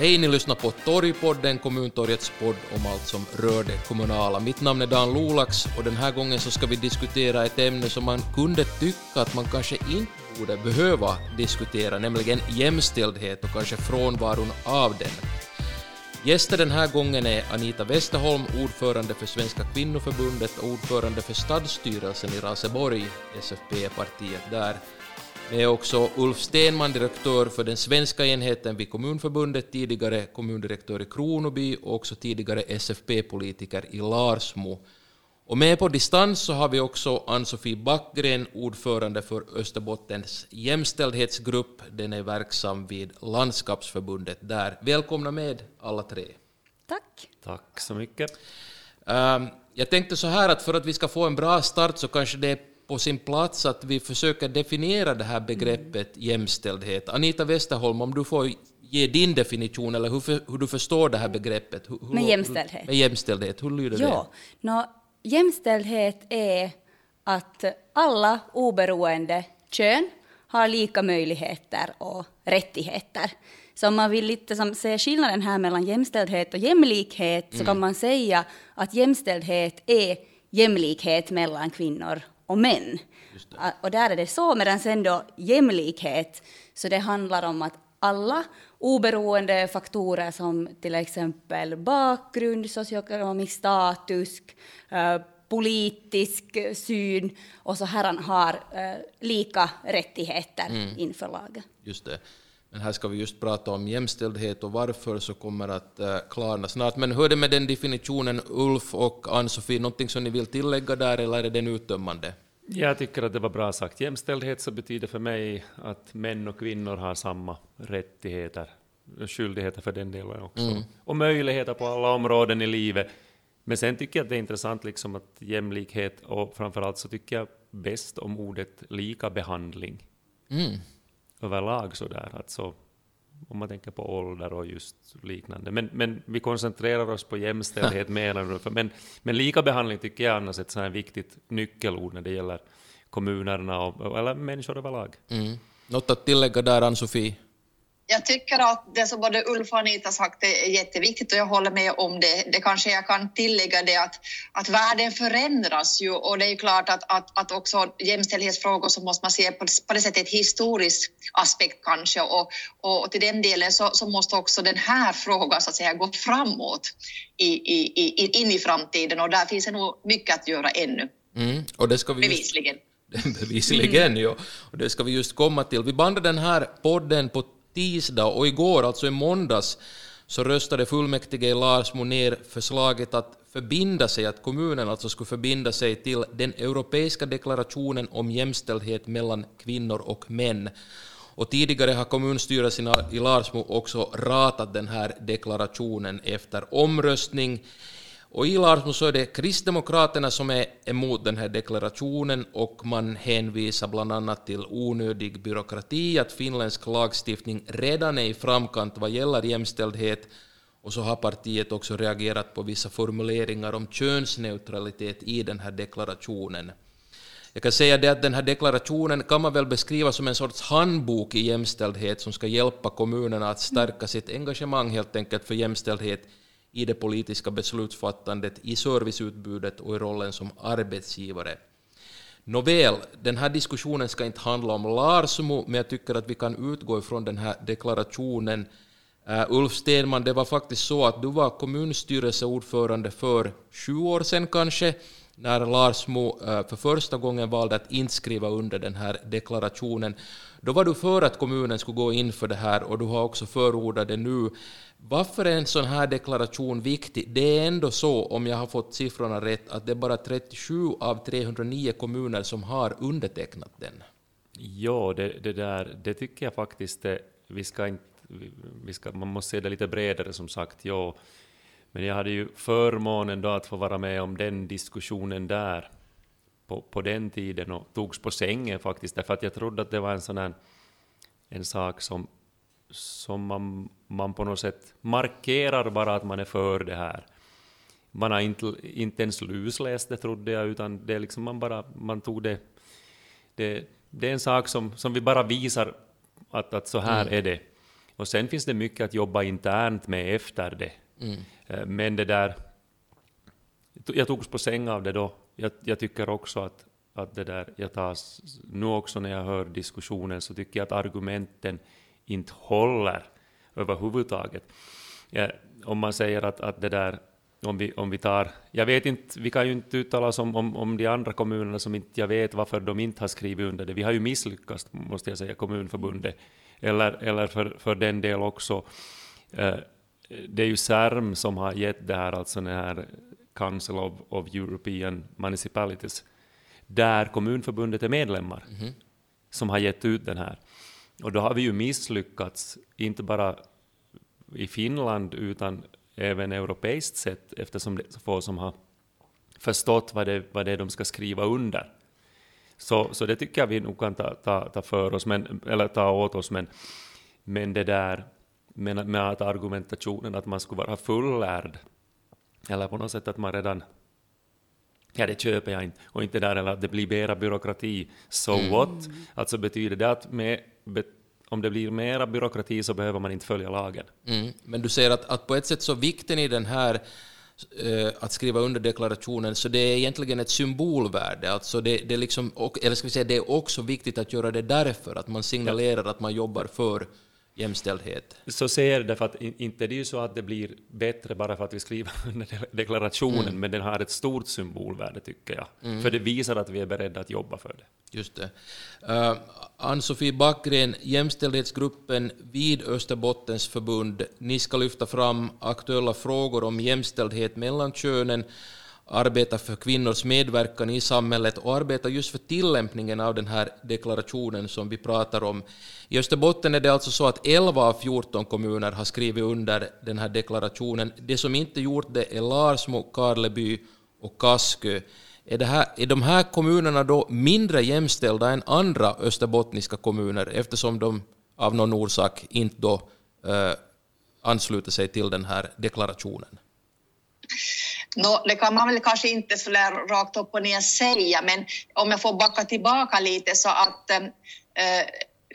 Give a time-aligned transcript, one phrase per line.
[0.00, 4.40] Hej, ni lyssnar på Torgpodden, Kommuntorgets podd om allt som rör det kommunala.
[4.40, 7.88] Mitt namn är Dan Lolax och den här gången så ska vi diskutera ett ämne
[7.88, 13.76] som man kunde tycka att man kanske inte borde behöva diskutera, nämligen jämställdhet och kanske
[13.76, 15.30] frånvaron av den.
[16.24, 22.30] Gäster den här gången är Anita Westerholm, ordförande för Svenska kvinnoförbundet och ordförande för stadsstyrelsen
[22.30, 23.06] i Raseborg,
[23.38, 24.76] SFP-partiet där.
[25.50, 31.04] Det är också Ulf Stenman, direktör för den svenska enheten vid Kommunförbundet, tidigare kommundirektör i
[31.04, 34.84] Kronoby och också tidigare SFP-politiker i Larsmo.
[35.46, 41.82] Och med på distans så har vi också Ann-Sofie Backgren, ordförande för Österbottens jämställdhetsgrupp.
[41.90, 44.78] Den är verksam vid Landskapsförbundet där.
[44.82, 46.26] Välkomna med alla tre.
[46.86, 47.28] Tack.
[47.44, 48.30] Tack så mycket.
[49.06, 52.08] Um, jag tänkte så här att för att vi ska få en bra start så
[52.08, 56.28] kanske det är på sin plats att vi försöker definiera det här begreppet mm.
[56.28, 57.08] jämställdhet.
[57.08, 61.18] Anita Westerholm, om du får ge din definition eller hur, för, hur du förstår det
[61.18, 61.90] här begreppet.
[61.90, 62.86] Hur, med jämställdhet?
[62.86, 64.68] Med jämställdhet, hur lyder ja, det?
[64.68, 64.84] No,
[65.22, 66.70] jämställdhet är
[67.24, 70.10] att alla oberoende kön
[70.46, 73.30] har lika möjligheter och rättigheter.
[73.74, 77.58] Så om man vill lite som se skillnaden här mellan jämställdhet och jämlikhet mm.
[77.58, 78.44] så kan man säga
[78.74, 80.16] att jämställdhet är
[80.50, 82.98] jämlikhet mellan kvinnor och män.
[83.80, 86.42] Och där är det så, medan sen då jämlikhet,
[86.74, 88.44] så det handlar om att alla
[88.78, 94.40] oberoende faktorer som till exempel bakgrund, socioekonomisk status,
[94.88, 100.88] eh, politisk syn och så här har eh, lika rättigheter mm.
[100.96, 101.62] inför lagen.
[101.84, 102.18] Just det.
[102.70, 106.68] Men här ska vi just prata om jämställdhet och varför så kommer att uh, klarna
[106.68, 106.96] snart.
[106.96, 110.96] Men hur är det med den definitionen, Ulf och Ann-Sofie, någonting som ni vill tillägga
[110.96, 112.34] där eller är den uttömmande?
[112.66, 114.00] Jag tycker att det var bra sagt.
[114.00, 118.70] Jämställdhet så betyder för mig att män och kvinnor har samma rättigheter,
[119.26, 120.82] skyldigheter för den delen också, mm.
[121.04, 123.08] och möjligheter på alla områden i livet.
[123.64, 127.36] Men sen tycker jag att det är intressant liksom att jämlikhet och framförallt så tycker
[127.36, 130.06] jag bäst om ordet lika behandling.
[130.50, 130.78] Mm
[131.40, 132.30] överlag sådär.
[132.34, 132.74] Alltså,
[133.48, 135.70] om man tänker på ålder och just liknande.
[135.70, 138.90] Men, men vi koncentrerar oss på jämställdhet mer men,
[139.22, 142.60] men lika behandling tycker jag annars är ett sådant viktigt nyckelord när det gäller
[143.10, 145.14] kommunerna och, eller människor överlag.
[145.28, 145.56] Mm.
[145.86, 147.34] Något att tillägga där, Ann-Sofie?
[148.10, 151.70] Jag tycker att det som både Ulf och Anita sagt är jätteviktigt och jag håller
[151.70, 152.52] med om det.
[152.52, 154.20] Det kanske jag kan tillägga det att,
[154.52, 159.24] att världen förändras ju och det är klart att, att, att också jämställdhetsfrågor så måste
[159.24, 162.48] man se på, på det sättet historisk aspekt kanske och,
[162.80, 165.94] och, och till den delen så, så, måste också den här frågan så att säga
[165.94, 166.90] gå framåt
[167.36, 171.08] i, i, i, in i framtiden och där finns det nog mycket att göra ännu.
[171.36, 172.76] Mm, och det ska vi Bevisligen.
[173.14, 174.22] Just, bevisligen, mm.
[174.22, 174.36] ja.
[174.70, 175.82] Och det ska vi just komma till.
[175.82, 177.44] Vi bandade den här podden på
[177.74, 179.78] tisdag och igår, alltså i måndags,
[180.26, 185.72] så röstade fullmäktige i Larsmo ner förslaget att förbinda sig, att kommunen alltså skulle förbinda
[185.72, 190.70] sig till den europeiska deklarationen om jämställdhet mellan kvinnor och män.
[191.34, 197.64] Och tidigare har kommunstyrelsen i Larsmo också ratat den här deklarationen efter omröstning.
[198.32, 203.16] Och i Larsmo så är det Kristdemokraterna som är emot den här deklarationen och man
[203.16, 209.42] hänvisar bland annat till onödig byråkrati, att finländsk lagstiftning redan är i framkant vad gäller
[209.42, 210.28] jämställdhet
[210.82, 216.72] och så har partiet också reagerat på vissa formuleringar om könsneutralitet i den här deklarationen.
[217.52, 220.60] Jag kan säga det att den här deklarationen kan man väl beskriva som en sorts
[220.60, 226.22] handbok i jämställdhet som ska hjälpa kommunerna att stärka sitt engagemang helt enkelt för jämställdhet
[226.72, 231.58] i det politiska beslutsfattandet, i serviceutbudet och i rollen som arbetsgivare.
[232.44, 236.72] Nåväl, den här diskussionen ska inte handla om Larsmo, men jag tycker att vi kan
[236.72, 238.66] utgå ifrån den här deklarationen.
[239.28, 244.46] Uh, Ulf Stenman, det var faktiskt så att du var kommunstyrelseordförande för sju år sedan
[244.46, 244.94] kanske,
[245.34, 250.14] när Larsmo uh, för första gången valde att inte skriva under den här deklarationen.
[250.60, 253.22] Då var du för att kommunen skulle gå in för det här och du har
[253.22, 254.50] också förordat det nu.
[255.08, 257.30] Varför är en sån här deklaration viktig?
[257.30, 260.88] Det är ändå så, om jag har fått siffrorna rätt, att det är bara 37
[261.00, 264.02] av 309 kommuner som har undertecknat den.
[264.52, 267.16] Ja, det, det där, det tycker jag faktiskt, eh,
[267.46, 268.04] vi ska inte,
[268.84, 271.14] vi ska, man måste se det lite bredare som sagt, ja.
[271.92, 275.90] Men jag hade ju förmånen då att få vara med om den diskussionen där
[276.66, 280.00] på, på den tiden och togs på sängen faktiskt, därför att jag trodde att det
[280.00, 280.54] var en sån här,
[281.48, 282.26] en sak som
[282.90, 287.26] som man, man på något sätt markerar bara att man är för det här.
[288.10, 291.84] Man har inte, inte ens lusläst det trodde jag, utan det är liksom man bara,
[291.94, 292.58] man tog det,
[293.54, 295.94] det, det är en sak som, som vi bara visar
[296.50, 297.34] att, att så här mm.
[297.34, 297.60] är det.
[298.16, 300.92] Och sen finns det mycket att jobba internt med efter det.
[301.20, 301.96] Mm.
[301.96, 302.54] Men det där,
[304.06, 305.34] jag togs på säng av det då.
[305.56, 308.16] Jag, jag, tycker också att, att det där, jag tar,
[308.62, 311.78] nu också när jag hör diskussionen så tycker jag att argumenten
[312.26, 313.24] inte håller
[313.76, 314.72] överhuvudtaget.
[315.30, 315.48] Ja,
[315.84, 317.18] om man säger att, att det där,
[317.62, 320.56] om vi, om vi tar, jag vet inte, vi kan ju inte uttala oss om,
[320.56, 323.84] om, om de andra kommunerna som inte jag vet varför de inte har skrivit under
[323.84, 323.94] det.
[323.94, 326.36] Vi har ju misslyckats, måste jag säga, Kommunförbundet,
[326.80, 328.84] eller, eller för, för den del också,
[329.50, 329.74] eh,
[330.48, 333.08] det är ju CERM som har gett det här, alltså den här
[333.54, 336.24] Council of, of European Municipalities,
[336.86, 338.92] där Kommunförbundet är medlemmar, mm -hmm.
[339.50, 340.58] som har gett ut den här.
[341.22, 343.56] Och då har vi ju misslyckats, inte bara
[344.54, 345.84] i Finland utan
[346.14, 348.74] även europeiskt sett eftersom det är så få som har
[349.58, 351.92] förstått vad det, vad det är de ska skriva under.
[352.76, 355.88] Så, så det tycker jag vi nog kan ta, ta, ta för oss, men, eller
[355.88, 356.66] ta åt oss, men,
[357.44, 358.24] men det där
[358.74, 361.78] med, med att argumentationen att man skulle vara fullärd,
[362.68, 363.82] eller på något sätt att man redan
[365.12, 365.98] Ja, det köper jag inte.
[366.06, 368.08] Och inte där eller att det blir mera byråkrati.
[368.28, 368.70] So mm.
[368.70, 369.08] what?
[369.34, 370.60] Alltså betyder det att med,
[371.48, 374.04] om det blir mera byråkrati så behöver man inte följa lagen.
[374.26, 374.52] Mm.
[374.64, 377.00] Men du säger att, att på ett sätt så vikten i den här
[377.84, 381.52] uh, att skriva under deklarationen, så det är egentligen ett symbolvärde.
[381.52, 382.52] Alltså det, det, liksom,
[382.82, 386.04] eller ska vi säga, det är också viktigt att göra det därför, att man signalerar
[386.04, 387.06] att man jobbar för
[387.54, 388.36] jämställdhet.
[388.46, 391.56] Så ser det, för att inte det är ju så att det blir bättre bara
[391.56, 393.60] för att vi skriver under deklarationen, mm.
[393.60, 395.66] men den har ett stort symbolvärde tycker jag.
[395.82, 396.02] Mm.
[396.02, 397.84] För det visar att vi är beredda att jobba för det.
[398.12, 398.50] Just det.
[399.08, 399.38] Uh,
[399.76, 407.92] Ann-Sofie Backgren, jämställdhetsgruppen vid Österbottens förbund, ni ska lyfta fram aktuella frågor om jämställdhet mellan
[407.92, 408.44] könen
[409.10, 414.68] arbeta för kvinnors medverkan i samhället och arbeta just för tillämpningen av den här deklarationen
[414.68, 415.62] som vi pratar om.
[416.08, 420.18] I Österbotten är det alltså så att 11 av 14 kommuner har skrivit under den
[420.18, 421.12] här deklarationen.
[421.16, 423.78] Det som inte gjort det är Larsmo, Karleby
[424.20, 425.00] och Kaskö.
[425.44, 430.98] Är, det här, är de här kommunerna då mindre jämställda än andra österbottniska kommuner eftersom
[430.98, 431.22] de
[431.56, 432.94] av någon orsak inte då
[433.46, 433.72] eh,
[434.42, 436.58] ansluter sig till den här deklarationen?
[438.16, 441.66] No, det kan man väl kanske inte så där rakt upp och ner säga, men
[441.94, 445.06] om jag får backa tillbaka lite så att eh, eh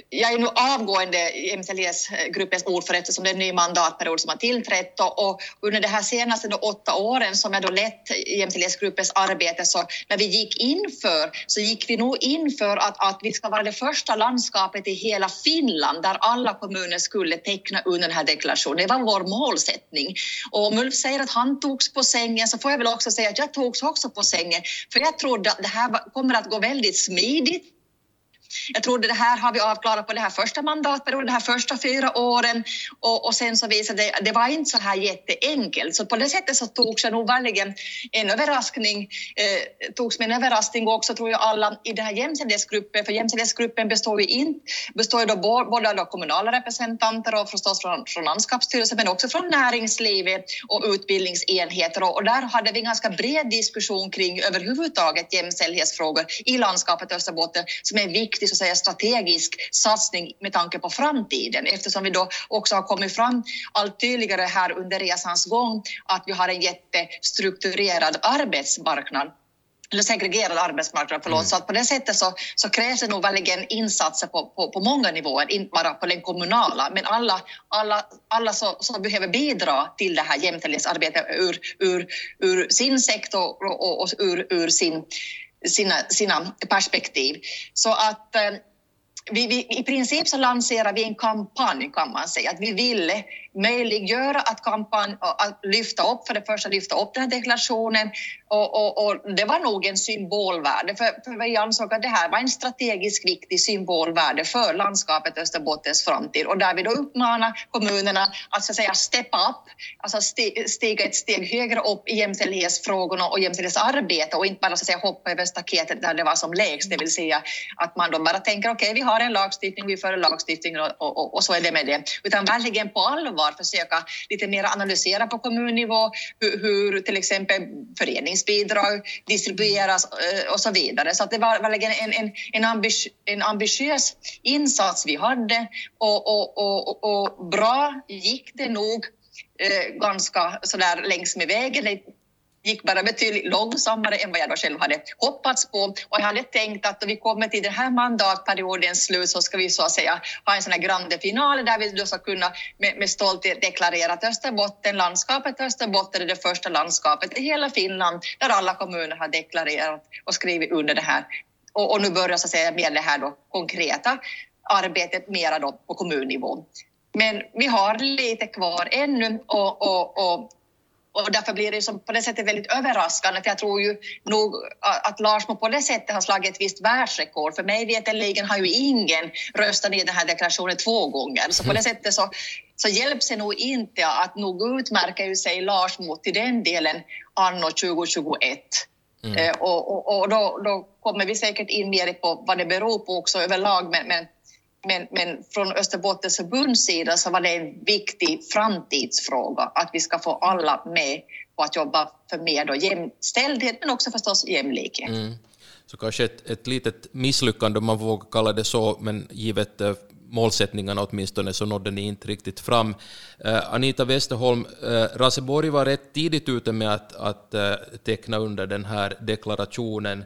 [0.10, 4.38] jag är nu avgående jämställdhetsgruppens eh, ordförande eftersom det är en ny mandatperiod som har
[4.38, 9.12] tillträtt och, och under de här senaste då, åtta åren som jag då lett jämställdhetsgruppens
[9.16, 13.20] arbete så när vi gick in för så gick vi nog in för att, att
[13.22, 18.08] vi ska vara det första landskapet i hela Finland där alla kommuner skulle teckna under
[18.08, 18.78] den här deklarationen.
[18.78, 20.16] Det var vår målsättning.
[20.52, 23.30] Och om Ulf säger att han togs på sängen så får jag väl också säga
[23.30, 24.62] att jag togs också på sängen
[24.94, 27.75] för jag trodde att det här kommer att gå väldigt smidigt
[28.74, 31.78] jag trodde det här har vi avklarat på den här första mandatperioden, de här första
[31.78, 32.64] fyra åren.
[33.00, 35.96] Och, och sen så visade det det var inte så här jätteenkelt.
[35.96, 37.74] Så på det sättet så togs jag nog verkligen
[38.12, 43.06] en överraskning, eh, togs med en överraskning också tror jag alla i den här jämställdhetsgruppen,
[43.06, 44.60] för jämställdhetsgruppen består ju, in,
[44.96, 49.48] består ju då både av kommunala representanter och förstås från, från landskapsstyrelsen men också från
[49.50, 52.04] näringslivet och utbildningsenheter.
[52.04, 57.66] Och, och där hade vi en ganska bred diskussion kring överhuvudtaget jämställdhetsfrågor i landskapet Österbotten
[57.84, 62.10] som är viktigt viktig så att säga, strategisk satsning med tanke på framtiden eftersom vi
[62.10, 66.62] då också har kommit fram allt tydligare här under resans gång att vi har en
[66.62, 69.32] jättestrukturerad arbetsmarknad
[69.92, 71.40] eller segregerad arbetsmarknad, förlåt.
[71.40, 71.50] Mm.
[71.50, 74.80] Så att på det sättet så, så krävs det nog verkligen insatser på, på, på
[74.80, 79.88] många nivåer, inte bara på den kommunala, men alla, alla, alla som, som behöver bidra
[79.98, 82.08] till det här jämställdhetsarbetet ur, ur,
[82.40, 85.04] ur sin sektor och, och, och ur, ur sin
[85.68, 87.42] sina, sina perspektiv.
[87.74, 88.52] Så att eh,
[89.32, 93.24] vi, vi, I princip så lanserar vi en kampanj kan man säga, att vi ville
[93.56, 98.12] möjliggöra att kampanj, att lyfta upp, för det första lyfta upp den här deklarationen
[98.48, 102.30] och, och, och, det var nog en symbolvärde, för, för vi ansåg att det här
[102.30, 108.24] var en strategiskt viktig symbolvärde för landskapet Österbottens framtid och där vi då uppmanar kommunerna
[108.50, 110.22] att så att säga steppa upp, alltså
[110.68, 114.98] stiga ett steg högre upp i jämställdhetsfrågorna och jämställdhetsarbete och inte bara så att säga
[114.98, 117.42] hoppa över staketet där det var som lägst, det vill säga
[117.78, 120.80] att man då bara tänker okej, okay, vi har har en lagstiftning, vi för lagstiftning
[120.80, 124.64] och, och, och, så är det med det, utan verkligen på allvar försöka lite mer
[124.64, 127.62] analysera på kommunnivå hur, hur till exempel
[128.00, 131.16] föreningsbidrag distribueras eh, och så vidare.
[131.16, 135.68] Så det var verkligen en, en, en, ambitiös, en ambitiös insats vi hade
[135.98, 139.06] och, och, och, och bra gick det nog
[139.60, 142.00] eh, ganska sådär längs med vägen
[142.66, 145.78] gick bara betydligt långsammare än vad jag då själv hade hoppats på.
[146.10, 149.58] Och jag hade tänkt att då vi kommer till den här mandatperiodens slut så ska
[149.58, 152.52] vi så att säga ha en sån här grande final där vi då ska kunna
[152.78, 158.22] med, med stolthet deklarera att Österbotten, landskapet Österbotten är det första landskapet i hela Finland
[158.40, 161.26] där alla kommuner har deklarerat och skrivit under det här.
[161.74, 164.18] Och, och nu börjar så att säga med det här då konkreta
[164.64, 166.66] arbetet mera då på kommunnivå.
[167.14, 170.50] Men vi har lite kvar ännu och, och, och,
[171.16, 173.42] och därför blir det som på det sättet väldigt överraskande.
[173.42, 177.56] För jag tror ju nog att Larsmo på det sättet har slagit ett visst världsrekord.
[177.56, 181.48] För mig veterligen har ju ingen röstat ner den här deklarationen två gånger.
[181.50, 182.30] Så på det sättet så,
[182.76, 187.02] så hjälps det nog inte att nog utmärker ju sig Larsmo till den delen
[187.34, 188.60] anno 2021.
[189.24, 189.38] Mm.
[189.38, 193.00] Eh, och, och, och då, då, kommer vi säkert in mer på vad det beror
[193.00, 193.92] på också överlag.
[193.92, 194.26] Men, men
[194.88, 200.20] men, men från Österbottens förbunds sida så var det en viktig framtidsfråga att vi ska
[200.20, 201.22] få alla med
[201.56, 205.10] på att jobba för mer då jämställdhet men också förstås jämlikhet.
[205.10, 205.34] Mm.
[205.86, 209.94] Så kanske ett, ett litet misslyckande om man vågar kalla det så, men givet eh,
[210.30, 212.96] målsättningarna åtminstone så nådde ni inte riktigt fram.
[213.46, 217.56] Uh, Anita Westerholm, uh, Raseborg var rätt tidigt ute med att, att
[218.04, 220.26] teckna under den här deklarationen.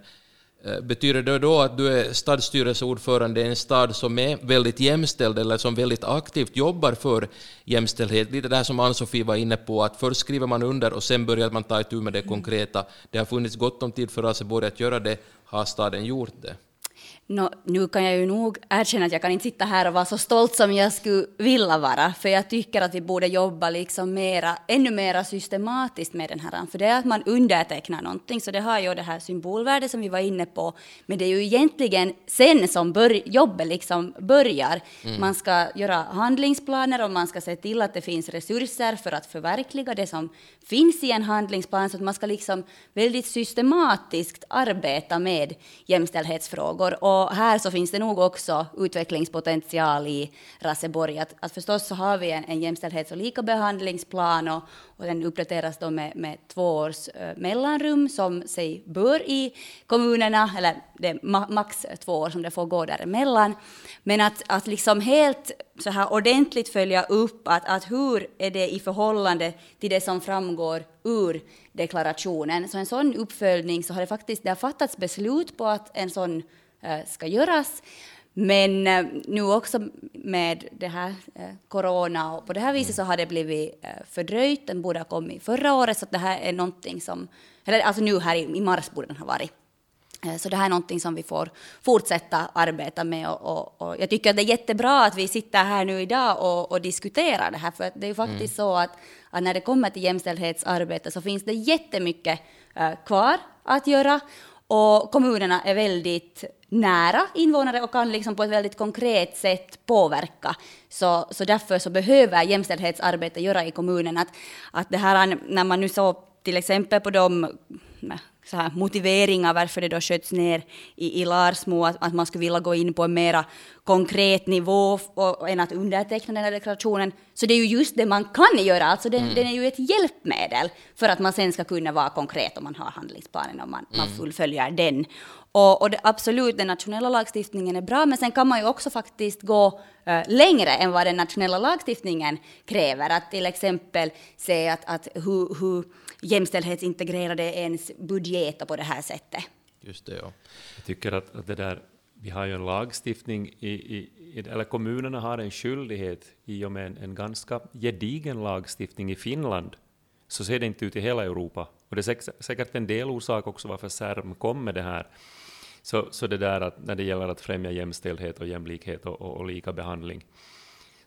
[0.64, 5.40] Eh, betyder det då att du är stadsstyrelseordförande i en stad som är väldigt jämställd
[5.40, 7.28] eller som väldigt aktivt jobbar för
[7.66, 8.32] jämställdhet?
[8.32, 11.26] Lite det här som Ann-Sofie var inne på, att först skriver man under och sen
[11.26, 12.86] börjar man ta itu med det konkreta.
[13.10, 15.18] Det har funnits gott om tid för Raseborg att göra det.
[15.46, 16.56] Har staden gjort det?
[17.32, 20.06] No, nu kan jag ju nog erkänna att jag kan inte sitta här och vara
[20.06, 24.14] så stolt som jag skulle vilja vara, för jag tycker att vi borde jobba liksom
[24.14, 28.52] mera, ännu mer systematiskt med den här, för det är att man undertecknar någonting, så
[28.52, 30.74] det har ju det här symbolvärdet som vi var inne på,
[31.06, 34.82] men det är ju egentligen sen som bör, jobbet liksom börjar.
[35.04, 35.22] Mm.
[35.22, 39.26] Man ska göra handlingsplaner och man ska se till att det finns resurser för att
[39.26, 40.30] förverkliga det som
[40.66, 45.56] finns i en handlingsplan, så att man ska liksom väldigt systematiskt arbeta med
[45.86, 47.04] jämställdhetsfrågor.
[47.04, 51.20] Och och här så finns det nog också utvecklingspotential i Raseborg.
[51.20, 54.64] Att, att förstås så har vi en, en jämställdhets och likabehandlingsplan och,
[54.98, 59.54] och den uppdateras då med, med två års uh, mellanrum som sig bör i
[59.86, 61.20] kommunerna, eller det är
[61.52, 63.56] max två år som det får gå däremellan.
[64.04, 68.74] Men att, att liksom helt så här ordentligt följa upp att, att hur är det
[68.74, 72.68] i förhållande till det som framgår ur deklarationen.
[72.68, 76.10] Så en sån uppföljning så har det faktiskt det har fattats beslut på att en
[76.10, 76.44] sån
[77.08, 77.82] ska göras.
[78.34, 79.80] Men eh, nu också
[80.14, 84.68] med det här eh, corona och på det här viset så har det blivit fördröjt.
[84.68, 87.28] Den borde ha kommit förra året, så det här är någonting som,
[87.66, 89.54] eller alltså nu här i mars borde den ha varit.
[90.40, 91.50] Så det här är någonting som vi får
[91.82, 95.64] fortsätta arbeta med och, och, och, jag tycker att det är jättebra att vi sitter
[95.64, 98.68] här nu idag och, och diskuterar det här, för det är ju faktiskt mm.
[98.68, 98.90] så att,
[99.30, 102.40] att, när det kommer till jämställdhetsarbete så finns det jättemycket
[103.06, 104.20] kvar att göra
[104.68, 110.56] och kommunerna är väldigt nära invånare och kan liksom på ett väldigt konkret sätt påverka.
[110.90, 114.28] Så, så därför så behöver jämställdhetsarbete göra i kommunen att,
[114.72, 117.58] att det här, när man nu såg till exempel på de
[118.50, 120.64] så här motiveringar varför det då sköts ner
[120.96, 123.46] i, i Larsmo, att, att man skulle vilja gå in på en mera
[123.84, 127.12] konkret nivå och, och än att underteckna den här deklarationen.
[127.34, 129.36] Så det är ju just det man kan göra, alltså den, mm.
[129.36, 132.76] den är ju ett hjälpmedel för att man sen ska kunna vara konkret om man
[132.76, 133.98] har handlingsplanen och man, mm.
[133.98, 135.06] man fullföljer den.
[135.52, 138.90] Och, och det, absolut, den nationella lagstiftningen är bra, men sen kan man ju också
[138.90, 139.68] faktiskt gå
[140.08, 143.10] uh, längre än vad den nationella lagstiftningen kräver.
[143.10, 145.84] Att till exempel se att, att hur, hur
[146.22, 149.44] jämställdhetsintegrerade ens budgeter på det här sättet.
[149.82, 150.32] Just det, ja.
[150.76, 151.82] Jag tycker att, att det där,
[152.14, 154.10] vi har ju en lagstiftning, i, i,
[154.48, 159.76] eller kommunerna har en skyldighet i och med en, en ganska gedigen lagstiftning i Finland,
[160.28, 161.68] så ser det inte ut i hela Europa.
[161.90, 165.08] Och det är säkert en del orsak också varför CERM kom med det här.
[165.82, 169.38] Så, så det där att när det gäller att främja jämställdhet och jämlikhet och, och,
[169.38, 170.26] och lika behandling,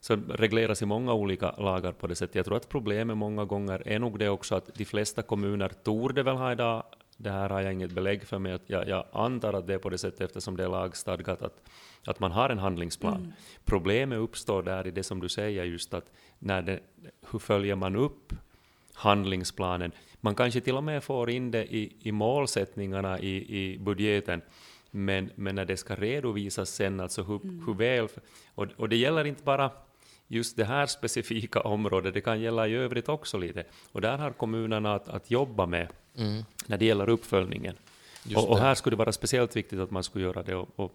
[0.02, 2.35] så regleras i många olika lagar på det sättet.
[2.35, 6.23] Jag tror att problemet många gånger är nog det också att de flesta kommuner torde
[6.23, 6.82] väl ha idag,
[7.16, 9.88] det här har jag inget belägg för, men jag, jag antar att det är på
[9.88, 11.62] det sättet eftersom det är lagstadgat att,
[12.06, 13.16] att man har en handlingsplan.
[13.16, 13.32] Mm.
[13.64, 16.80] Problemet uppstår där i det som du säger just att när det,
[17.30, 18.32] hur följer man upp
[18.94, 19.92] handlingsplanen?
[20.21, 24.42] Man kanske till och med får in det i, i målsättningarna i, i budgeten,
[24.90, 27.66] men, men när det ska redovisas sen, alltså hur, mm.
[27.66, 28.09] hur väl...
[28.54, 29.71] Och, och det gäller inte bara
[30.33, 33.65] just det här specifika området, det kan gälla i övrigt också lite.
[33.93, 36.45] Och där har kommunerna att, att jobba med mm.
[36.67, 37.75] när det gäller uppföljningen.
[38.37, 40.55] Och, och, här skulle det vara speciellt viktigt att man skulle göra det.
[40.55, 40.93] Och, och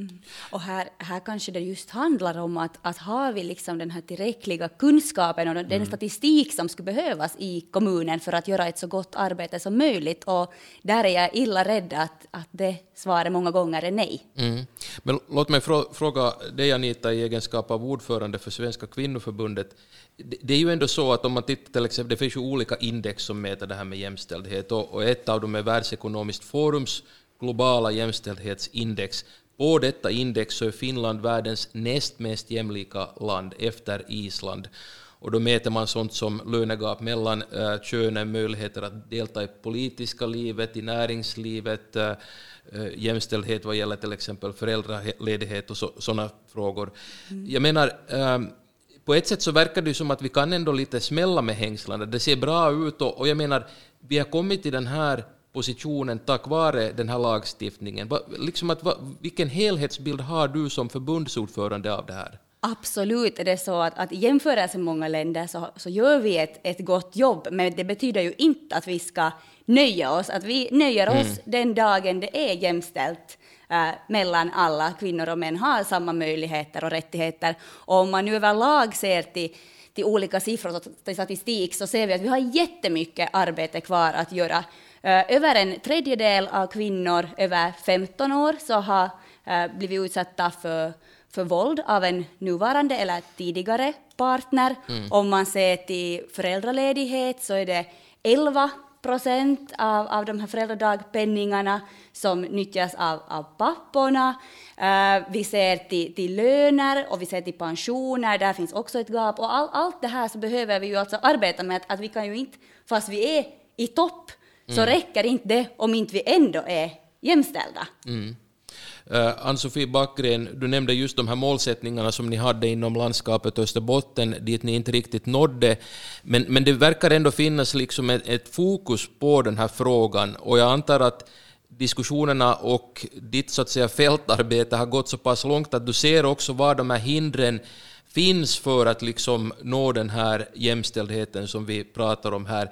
[0.00, 0.18] Mm.
[0.50, 4.00] Och här, här kanske det just handlar om att, att har vi liksom den här
[4.00, 5.86] tillräckliga kunskapen och den mm.
[5.86, 10.24] statistik som skulle behövas i kommunen för att göra ett så gott arbete som möjligt.
[10.24, 10.52] Och
[10.82, 14.26] där är jag illa rädd att, att det svaret många gånger är nej.
[14.36, 14.66] Mm.
[15.02, 15.60] Men låt mig
[15.92, 19.76] fråga dig Anita i egenskap av ordförande för Svenska kvinnoförbundet.
[20.16, 22.76] Det är ju ändå så att om man tittar till exempel, det finns ju olika
[22.76, 27.02] index som mäter det här med jämställdhet och, och ett av dem är Världsekonomiskt forums
[27.40, 29.24] globala jämställdhetsindex.
[29.60, 34.68] På detta index så är Finland världens näst mest jämlika land efter Island.
[35.18, 40.26] Och då mäter man sånt som lönegap mellan äh, könen, möjligheter att delta i politiska
[40.26, 42.12] livet, i näringslivet, äh,
[42.96, 46.90] jämställdhet vad gäller till exempel föräldraledighet och sådana frågor.
[47.30, 47.50] Mm.
[47.50, 48.38] Jag menar, äh,
[49.04, 52.06] på ett sätt så verkar det som att vi kan ändå lite smälla med hängslande.
[52.06, 53.66] Det ser bra ut och, och jag menar,
[54.08, 58.08] vi har kommit till den här positionen tack vare den här lagstiftningen.
[58.08, 62.38] Va, liksom att, va, vilken helhetsbild har du som förbundsordförande av det här?
[62.60, 66.38] Absolut är det så att, att i jämförelse med många länder så, så gör vi
[66.38, 69.30] ett, ett gott jobb, men det betyder ju inte att vi ska
[69.64, 71.38] nöja oss, att vi nöjer oss mm.
[71.44, 73.38] den dagen det är jämställt
[73.68, 77.54] äh, mellan alla kvinnor och män har samma möjligheter och rättigheter.
[77.62, 79.54] Och om man nu överlag ser till
[79.94, 84.32] till olika siffror och statistik så ser vi att vi har jättemycket arbete kvar att
[84.32, 84.64] göra.
[85.02, 89.10] Eh, över en tredjedel av kvinnor över 15 år så har
[89.44, 90.92] eh, blivit utsatta för,
[91.34, 94.76] för våld av en nuvarande eller tidigare partner.
[94.88, 95.12] Mm.
[95.12, 97.86] Om man ser till föräldraledighet så är det
[98.22, 98.70] 11
[99.02, 101.80] procent av, av de här föräldradagpenningarna
[102.12, 104.34] som nyttjas av, av papporna.
[104.80, 109.08] Uh, vi ser till, till löner och vi ser till pensioner, där finns också ett
[109.08, 109.38] gap.
[109.38, 112.08] Och all, allt det här så behöver vi ju alltså arbeta med att, att vi
[112.08, 114.32] kan ju inte, fast vi är i topp,
[114.74, 114.94] så mm.
[114.94, 117.88] räcker inte det om inte vi ändå är jämställda.
[118.06, 118.36] Mm.
[119.12, 124.34] Uh, Ann-Sofie Backgren, du nämnde just de här målsättningarna som ni hade inom landskapet Österbotten,
[124.40, 125.76] dit ni inte riktigt nådde.
[126.22, 130.58] Men, men det verkar ändå finnas liksom ett, ett fokus på den här frågan, och
[130.58, 131.30] jag antar att
[131.68, 136.24] diskussionerna och ditt så att säga, fältarbete har gått så pass långt att du ser
[136.24, 137.60] också var de här hindren
[138.14, 142.70] finns för att liksom nå den här jämställdheten som vi pratar om här.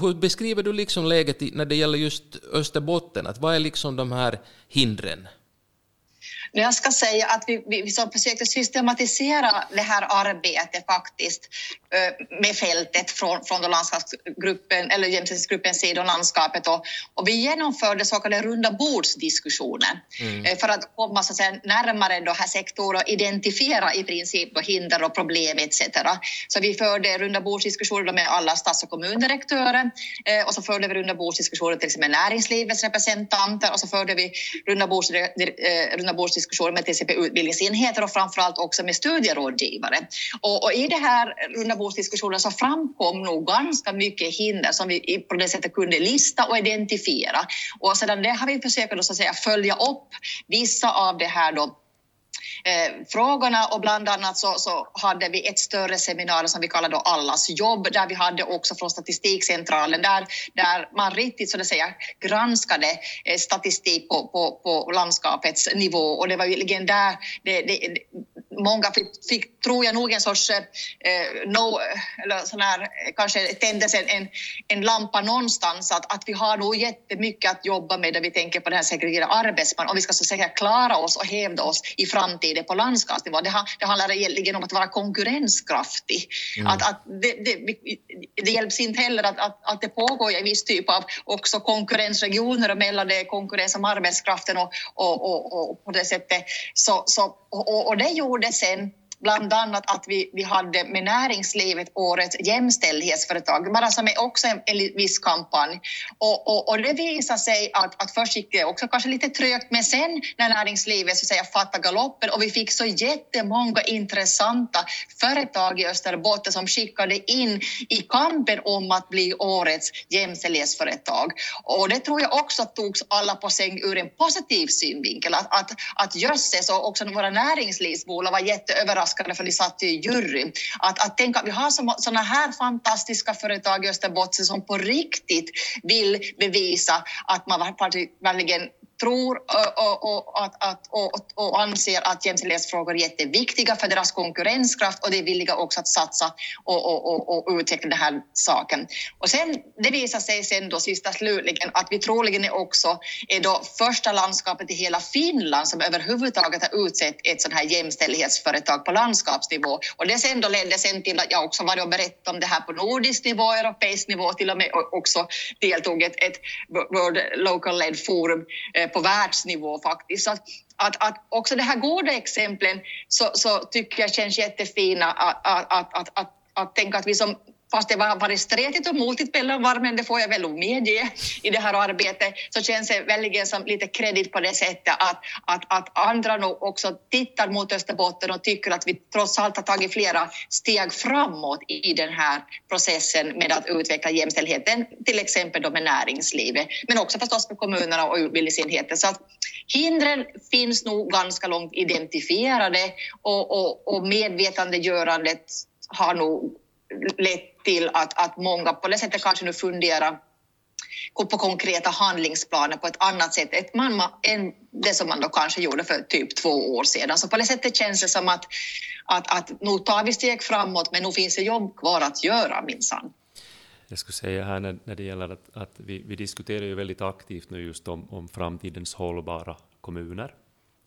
[0.00, 3.26] Hur beskriver du liksom läget när det gäller just Österbotten?
[3.26, 5.28] Att vad är liksom de här hindren?
[6.58, 11.48] Jag ska säga att vi, vi, vi försökte systematisera det här arbetet faktiskt
[11.94, 17.32] eh, med fältet från, från då landskapsgruppen, eller jämställdhetsgruppens sida och landskapet och, och vi
[17.32, 20.44] genomförde så kallade runda bordsdiskussioner mm.
[20.44, 24.60] Eh, för att komma så att säga, närmare de här sektorerna och identifiera i princip
[24.60, 25.80] hinder och problem etc.
[26.48, 29.90] Så vi förde runda bordsdiskussioner med alla stads och kommundirektörer
[30.24, 34.14] eh, och så förde vi runda bordsdiskussioner till exempel med näringslivets representanter och så förde
[34.14, 34.32] vi
[34.66, 35.10] runda bords,
[35.96, 39.96] runda bords diskussioner med till exempel utbildningsenheter och framförallt också med studierådgivare.
[40.40, 45.34] Och, och i det här rundabordsdiskussionen så framkom nog ganska mycket hinder som vi på
[45.34, 47.38] det sättet kunde lista och identifiera.
[47.80, 50.08] Och sedan det har vi försökt att, så att säga, följa upp
[50.46, 51.82] vissa av det här då
[52.66, 56.88] eh, frågorna och bland annat så, så, hade vi ett större seminarium som vi kallar
[56.88, 61.66] då Allas jobb där vi hade också från Statistikcentralen där, där man riktigt så att
[61.66, 62.86] säga granskade
[63.24, 65.98] eh, statistik på, på, på landskapets nivå.
[65.98, 67.98] Och det var ju där det, det,
[68.58, 70.60] många fick, fick, tror jag nog, en sorts eh,
[71.46, 71.78] no,
[72.24, 74.28] eller sån här, kanske tändes en, en,
[74.68, 78.60] en lampa någonstans att, att vi har nog jättemycket att jobba med när vi tänker
[78.60, 81.62] på den här segregerade arbetsmarknaden om vi ska så att säga klara oss och hävda
[81.62, 83.40] oss i framtiden på landskapsnivå.
[83.40, 86.28] Det, det handlar egentligen om att vara konkurrenskraftig.
[86.58, 86.66] Mm.
[86.66, 87.76] Att, att det, det,
[88.44, 92.74] det, hjälps inte heller att, att, att det pågår en viss typ av också konkurrensregioner
[92.74, 97.88] mellan det konkurrens om arbetskraften och, och, och, och på det sättet så, så och,
[97.88, 98.90] och det gjorde sen
[99.26, 104.60] bland annat att vi, vi hade med näringslivet årets jämställdhetsföretag, men alltså med också en,
[104.66, 105.80] en viss kampanj.
[106.18, 109.66] Och, och, och det visade sig att, att först gick det också kanske lite trögt,
[109.70, 114.80] men sen när näringslivet så att säga fattade galoppen och vi fick så jättemånga intressanta
[115.20, 121.32] företag i Österbotten som skickade in i kampen om att bli årets jämställdhetsföretag.
[121.62, 125.70] Och det tror jag också togs alla på säng ur en positiv synvinkel, att, att,
[125.96, 130.52] att jösses och också våra näringslivsbolag var jätteöverraskade överraskande för de satt i jury.
[130.78, 135.50] Att, att tänka att vi har sådana här fantastiska företag i Österbotten som på riktigt
[135.82, 137.60] vill bevisa att man
[138.20, 138.68] verkligen
[139.00, 139.36] tror
[139.76, 145.10] och, och, att, att, och, och anser att jämställdhetsfrågor är jätteviktiga för deras konkurrenskraft och
[145.10, 148.86] de är villiga också att satsa och, och, och, och utveckla den här saken.
[149.18, 153.40] Och sen, det visar sig sen då sista slutligen att vi troligen är också är
[153.40, 158.92] då första landskapet i hela Finland som överhuvudtaget har utsett ett sånt här jämställdhetsföretag på
[158.92, 159.78] landskapsnivå.
[159.96, 162.46] Och det sen då ledde sen till att jag också var och berättade om det
[162.46, 165.28] här på nordisk nivå, europeisk nivå, till och med och också
[165.60, 170.24] deltog ett, ett World Local Led Forum eh, Eh, på världsnivå faktiskt.
[170.24, 170.42] Så att,
[170.76, 175.72] att, att också de här goda exemplen så, så tycker jag känns jättefina att, att,
[175.72, 177.36] att, att, att, att tänka att vi som
[177.76, 181.10] fast det har varit stretigt och motigt mellan varven, det får jag väl medge
[181.42, 185.20] i det här arbetet, så känns det väldigt som lite kredit på det sättet att,
[185.46, 189.62] att, att andra nog också tittar mot Österbotten och tycker att vi trots allt har
[189.62, 195.70] tagit flera steg framåt i den här processen med att utveckla jämställdheten, till exempel då
[195.70, 198.96] med näringslivet, men också förstås med kommunerna och utbildningsenheter.
[198.96, 199.20] Så att
[199.74, 205.44] hindren finns nog ganska långt identifierade och, och, och medvetandegörandet
[205.88, 206.56] har nog
[207.18, 210.18] lett till att, att många på det sättet kanske nu funderar
[211.14, 213.50] på konkreta handlingsplaner på ett annat sätt
[214.22, 217.18] än det som man då kanske gjorde för typ två år sedan.
[217.18, 218.44] Så på det sättet känns det som att,
[219.04, 222.62] att, att nu tar vi steg framåt men nu finns det jobb kvar att göra
[222.62, 223.12] minsann.
[223.88, 227.00] Jag skulle säga här när, när det gäller att, att vi, vi, diskuterar ju väldigt
[227.00, 230.34] aktivt nu just om, om framtidens hållbara kommuner.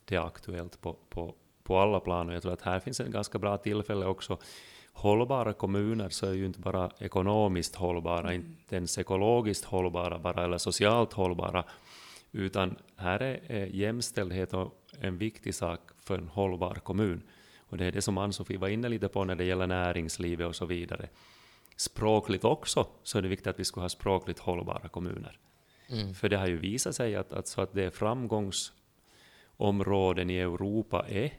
[0.06, 3.12] Det är aktuellt på, på, på alla plan och jag tror att här finns en
[3.12, 4.38] ganska bra tillfälle också
[5.00, 8.36] hållbara kommuner så är ju inte bara ekonomiskt hållbara, mm.
[8.36, 11.64] inte ens ekologiskt hållbara bara, eller socialt hållbara,
[12.32, 14.54] utan här är jämställdhet
[15.00, 17.22] en viktig sak för en hållbar kommun.
[17.70, 20.56] Och det är det som Ann-Sofie var inne lite på när det gäller näringslivet och
[20.56, 21.10] så vidare.
[21.76, 25.40] Språkligt också så är det viktigt att vi ska ha språkligt hållbara kommuner.
[25.90, 26.14] Mm.
[26.14, 31.34] För det har ju visat sig att, att, så att det framgångsområden i Europa är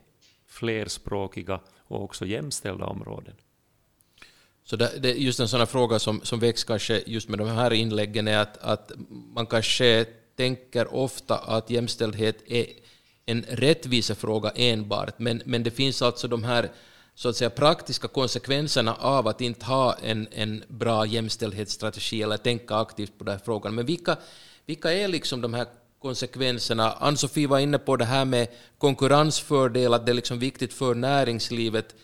[0.46, 3.34] flerspråkiga och också jämställda områden.
[4.70, 7.48] Så det, det, just en sån här fråga som, som väcks kanske just med de
[7.48, 8.92] här inläggen är att, att
[9.34, 10.06] man kanske
[10.36, 12.66] tänker ofta att jämställdhet är
[13.26, 16.70] en rättvisefråga enbart, men, men det finns alltså de här
[17.14, 22.76] så att säga, praktiska konsekvenserna av att inte ha en, en bra jämställdhetsstrategi eller tänka
[22.76, 23.74] aktivt på den här frågan.
[23.74, 24.16] Men vilka,
[24.66, 25.66] vilka är liksom de här
[25.98, 26.92] konsekvenserna?
[26.92, 31.94] Ann-Sofie var inne på det här med konkurrensfördel, att det är liksom viktigt för näringslivet.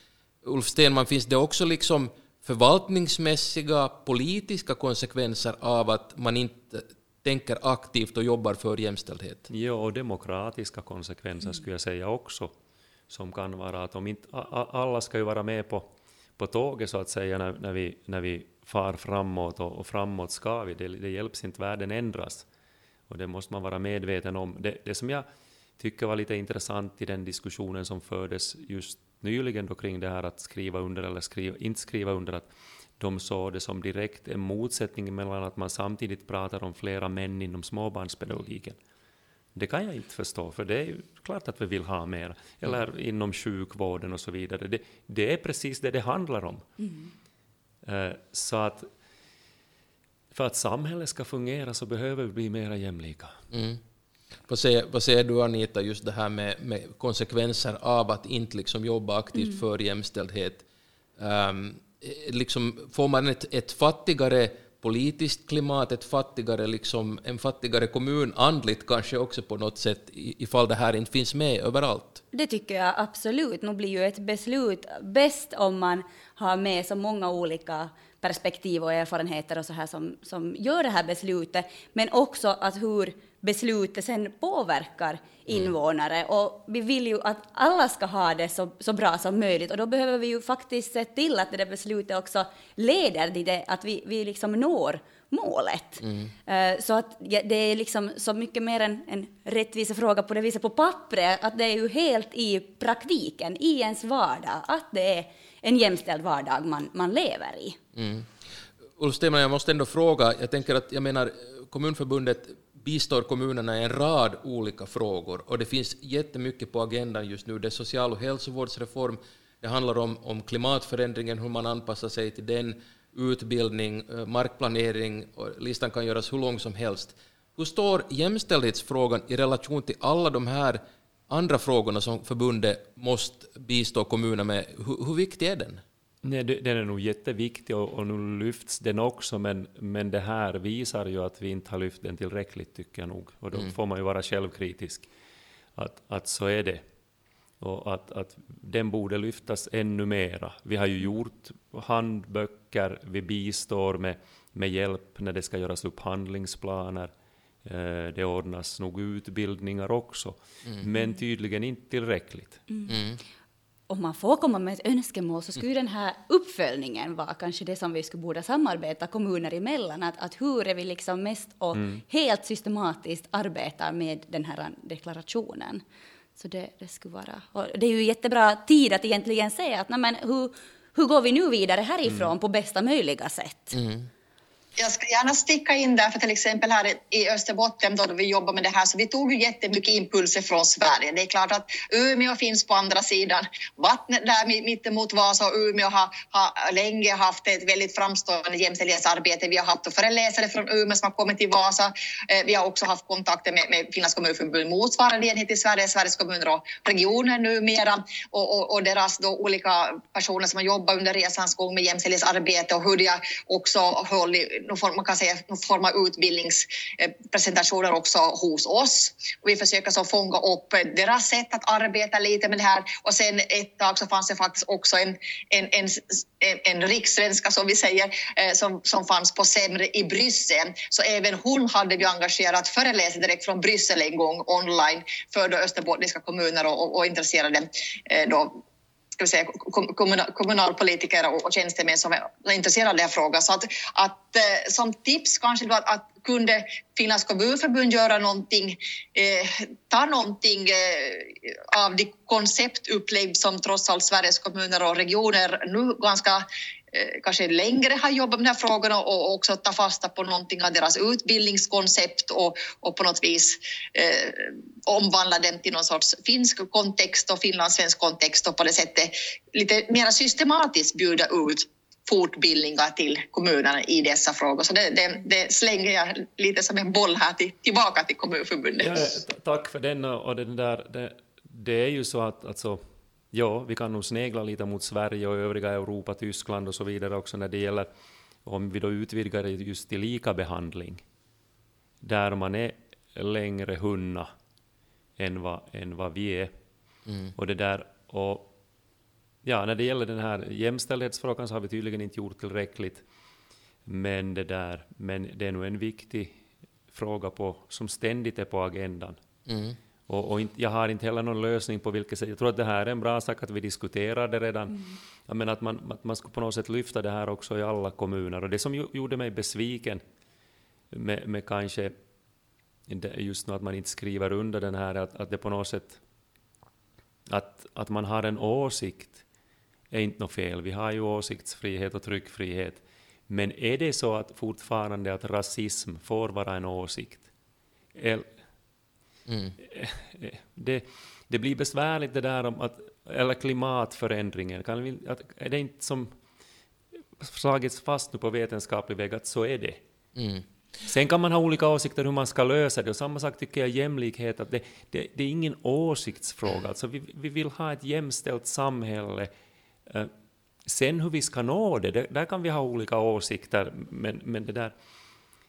[0.45, 2.11] Ulf Stenman, finns det också liksom
[2.47, 6.83] förvaltningsmässiga, politiska konsekvenser av att man inte
[7.23, 9.51] tänker aktivt och jobbar för jämställdhet.
[9.51, 12.51] Ja, och demokratiska konsekvenser skulle jag säga också,
[13.09, 15.83] som kan vara att om inte, alla ska ju vara med på,
[16.37, 20.31] på tåget så att säga när, när, vi, när vi far framåt och, och framåt
[20.31, 22.47] ska vi, det, det hjälps inte, världen ändras.
[23.09, 24.57] Och det måste man vara medveten om.
[24.59, 25.25] Det, det som jag
[25.79, 30.23] tycker var lite intressant i den diskussionen som fördes just nyligen då kring det här
[30.23, 32.51] att skriva under eller skriva, inte skriva under, att
[32.99, 37.43] de såg det som direkt en motsättning mellan att man samtidigt pratar om flera män
[37.43, 38.75] inom småbarnspedagogiken.
[39.53, 42.35] Det kan jag inte förstå, för det är ju klart att vi vill ha mer.
[42.61, 42.99] Eller mm.
[42.99, 44.67] inom sjukvården och så vidare.
[44.67, 46.61] Det, det, är precis det det handlar om.
[46.79, 47.11] Mm.
[47.89, 48.85] Uh, så att
[50.31, 53.29] för att samhället ska fungera så behöver vi bli mer jämlika.
[53.53, 53.77] Mm.
[54.49, 58.57] Vad säger, vad säger du Anita, just det här med, med konsekvenser av att inte
[58.57, 59.59] liksom jobba aktivt mm.
[59.59, 60.65] för jämställdhet?
[61.19, 61.75] Um,
[62.29, 68.87] liksom, får man ett, ett fattigare politiskt klimat, ett fattigare, liksom, en fattigare kommun andligt
[68.87, 72.23] kanske också på något sätt ifall det här inte finns med överallt?
[72.31, 73.63] Det tycker jag absolut.
[73.63, 76.03] Nu blir ju ett beslut bäst om man
[76.35, 77.89] har med så många olika
[78.21, 82.83] perspektiv och erfarenheter och så här som, som gör det här beslutet, men också att
[82.83, 83.15] hur
[83.47, 85.21] beslutet sen påverkar mm.
[85.45, 86.17] invånare.
[86.17, 86.31] Mm.
[86.31, 89.77] Och vi vill ju att alla ska ha det så, så bra som möjligt och
[89.77, 93.65] då behöver vi ju faktiskt se till att det där beslutet också leder till det,
[93.69, 96.01] att vi, vi liksom når målet.
[96.03, 96.23] Mm.
[96.25, 100.63] Uh, så att det är liksom så mycket mer en, en rättvisefråga på det viset
[100.63, 105.25] på pappret, att det är ju helt i praktiken, i ens vardag, att det är
[105.61, 107.77] en jämställd vardag man, man lever i.
[107.97, 108.25] Mm.
[108.99, 111.31] Ulf Stenman, jag måste ändå fråga, jag tänker att jag menar
[111.71, 112.49] Kommunförbundet
[112.87, 117.59] bistår kommunerna i en rad olika frågor och det finns jättemycket på agendan just nu.
[117.59, 119.19] Det är social och hälsovårdsreform,
[119.61, 122.83] det handlar om, om klimatförändringen, hur man anpassar sig till den,
[123.17, 127.17] utbildning, eh, markplanering, och listan kan göras hur lång som helst.
[127.57, 130.81] Hur står jämställdhetsfrågan i relation till alla de här
[131.29, 134.67] andra frågorna som förbundet måste bistå kommunerna med?
[134.87, 135.81] Hur, hur viktig är den?
[136.29, 140.55] Nej, den är nog jätteviktig och, och nu lyfts den också, men, men det här
[140.55, 143.31] visar ju att vi inte har lyft den tillräckligt, tycker jag nog.
[143.39, 143.71] Och då mm.
[143.71, 145.09] får man ju vara självkritisk.
[145.75, 146.81] Att, att så är det.
[147.59, 150.53] Och att, att den borde lyftas ännu mera.
[150.63, 154.17] Vi har ju gjort handböcker, vi bistår med,
[154.53, 157.11] med hjälp när det ska göras upp handlingsplaner.
[157.63, 160.35] Eh, det ordnas nog utbildningar också,
[160.67, 160.93] mm.
[160.93, 162.61] men tydligen inte tillräckligt.
[162.69, 162.89] Mm.
[162.91, 163.17] mm
[163.87, 167.77] om man får komma med ett önskemål så skulle den här uppföljningen vara kanske det
[167.77, 170.03] som vi skulle borde samarbeta kommuner emellan.
[170.03, 172.01] Att, att hur är vi liksom mest och mm.
[172.09, 175.83] helt systematiskt arbetar med den här deklarationen.
[176.35, 177.43] Så det, det skulle vara...
[177.53, 180.51] Och det är ju jättebra tid att egentligen säga att nej men, hur,
[180.95, 182.39] hur går vi nu vidare härifrån mm.
[182.39, 183.75] på bästa möjliga sätt?
[183.75, 184.07] Mm
[184.77, 188.53] jag ska gärna sticka in där, för till exempel här i Österbotten då vi jobbar
[188.53, 191.13] med det här, så vi tog ju jättemycket impulser från Sverige.
[191.13, 193.45] Det är klart att Umeå finns på andra sidan
[193.77, 199.49] vattnet där mittemot Vasa och Umeå har, har länge haft ett väldigt framstående jämställdhetsarbete.
[199.49, 201.93] Vi har haft föreläsare från Umeå som har kommit till Vasa.
[202.29, 206.17] Eh, vi har också haft kontakter med, med Finlands kommunförbund, motsvarande enhet i Sverige, Sveriges
[206.17, 209.71] kommuner och regioner numera och, och, och deras då olika
[210.13, 214.66] personer som har jobbat under resans gång med jämställdhetsarbete och hur de har också hållit
[214.69, 219.13] någon form, man kan säga, någon form av utbildningspresentationer också hos oss.
[219.43, 222.85] Och vi försöker så fånga upp deras sätt att arbeta lite med det här.
[223.03, 225.17] Och sen ett tag så fanns det faktiskt också en,
[225.49, 225.89] en, en,
[226.65, 228.05] en rikssvenska som vi säger,
[228.37, 230.73] eh, som, som fanns på Sämre i Bryssel.
[230.91, 235.03] Så även hon hade vi engagerat föreläsare direkt från Bryssel en gång online
[235.33, 237.69] för då österbottniska kommuner och, och, och intresserade
[238.11, 238.63] eh, då
[239.17, 239.45] ska vi säga,
[240.35, 243.43] kommunalpolitiker och tjänstemän som är intresserade av den här frågan.
[243.43, 246.65] Så att, att eh, som tips kanske att, att kunde
[246.97, 248.71] Finlands kommunförbund göra någonting,
[249.15, 255.95] eh, ta någonting eh, av de konceptupplägg som trots allt Sveriges kommuner och regioner nu
[256.03, 256.45] ganska
[256.97, 260.63] Eh, kanske längre har jobbat med de här frågorna och också ta fasta på någonting
[260.63, 263.59] av deras utbildningskoncept och, och på något vis
[263.95, 264.33] eh,
[264.87, 269.11] omvandla den till någon sorts finsk kontext och finlandssvensk kontext och på det sättet
[269.53, 271.59] lite mer systematiskt bjuda ut
[272.09, 274.63] fortbildningar till kommunerna i dessa frågor.
[274.63, 278.87] Så det, det, det, slänger jag lite som en boll här till, tillbaka till Kommunförbundet.
[279.29, 282.79] Ja, tack för den och den där, det, det är ju så att alltså,
[283.31, 287.17] ja, vi kan nog snegla lite mot Sverige och övriga Europa, Tyskland och så vidare
[287.17, 287.87] också när det gäller
[288.45, 291.03] om vi då utvidgar det just till likabehandling,
[292.01, 292.73] där man är
[293.15, 294.29] längre hunna
[295.17, 296.51] än vad, än vad vi är.
[297.07, 297.33] Mm.
[297.37, 298.56] Och det där, och
[299.49, 303.03] ja, när det gäller den här jämställdhetsfrågan så har vi tydligen inte gjort tillräckligt.
[303.85, 306.33] Men det, där, men det är nog en viktig
[306.93, 309.15] fråga på, som ständigt är på agendan.
[309.49, 309.75] Mm.
[310.07, 312.29] Och, och inte, jag har inte heller någon lösning på vilket sätt.
[312.29, 314.69] Jag tror att det här är en bra sak att vi diskuterar det redan.
[314.69, 314.83] Mm.
[315.27, 317.63] Jag menar att man, att man ska på något sätt lyfta det här också i
[317.63, 318.45] alla kommuner.
[318.45, 320.01] Och det som gjorde mig besviken
[320.91, 321.93] med, med kanske
[323.17, 326.01] just nu att man inte skriver under den här, att, att det på något sätt
[327.31, 329.16] att, att man har en åsikt
[329.91, 330.63] är inte något fel.
[330.63, 332.83] Vi har ju åsiktsfrihet och tryckfrihet.
[333.27, 337.21] Men är det så att fortfarande att rasism får vara en åsikt?
[339.27, 339.51] Mm.
[340.55, 340.85] Det,
[341.29, 345.85] det blir besvärligt det där om att, eller klimatförändringen, kan vi, att, är det inte
[345.85, 346.09] som
[347.21, 349.75] slagits fast nu på vetenskaplig väg att så är det?
[350.17, 350.43] Mm.
[350.73, 353.61] Sen kan man ha olika åsikter hur man ska lösa det, och samma sak tycker
[353.61, 357.85] jag jämlikhet, att det, det, det är ingen åsiktsfråga, alltså vi, vi vill ha ett
[357.85, 359.29] jämställt samhälle.
[359.95, 360.07] Eh,
[360.67, 364.53] sen hur vi ska nå det, där kan vi ha olika åsikter, men, men det
[364.53, 364.73] där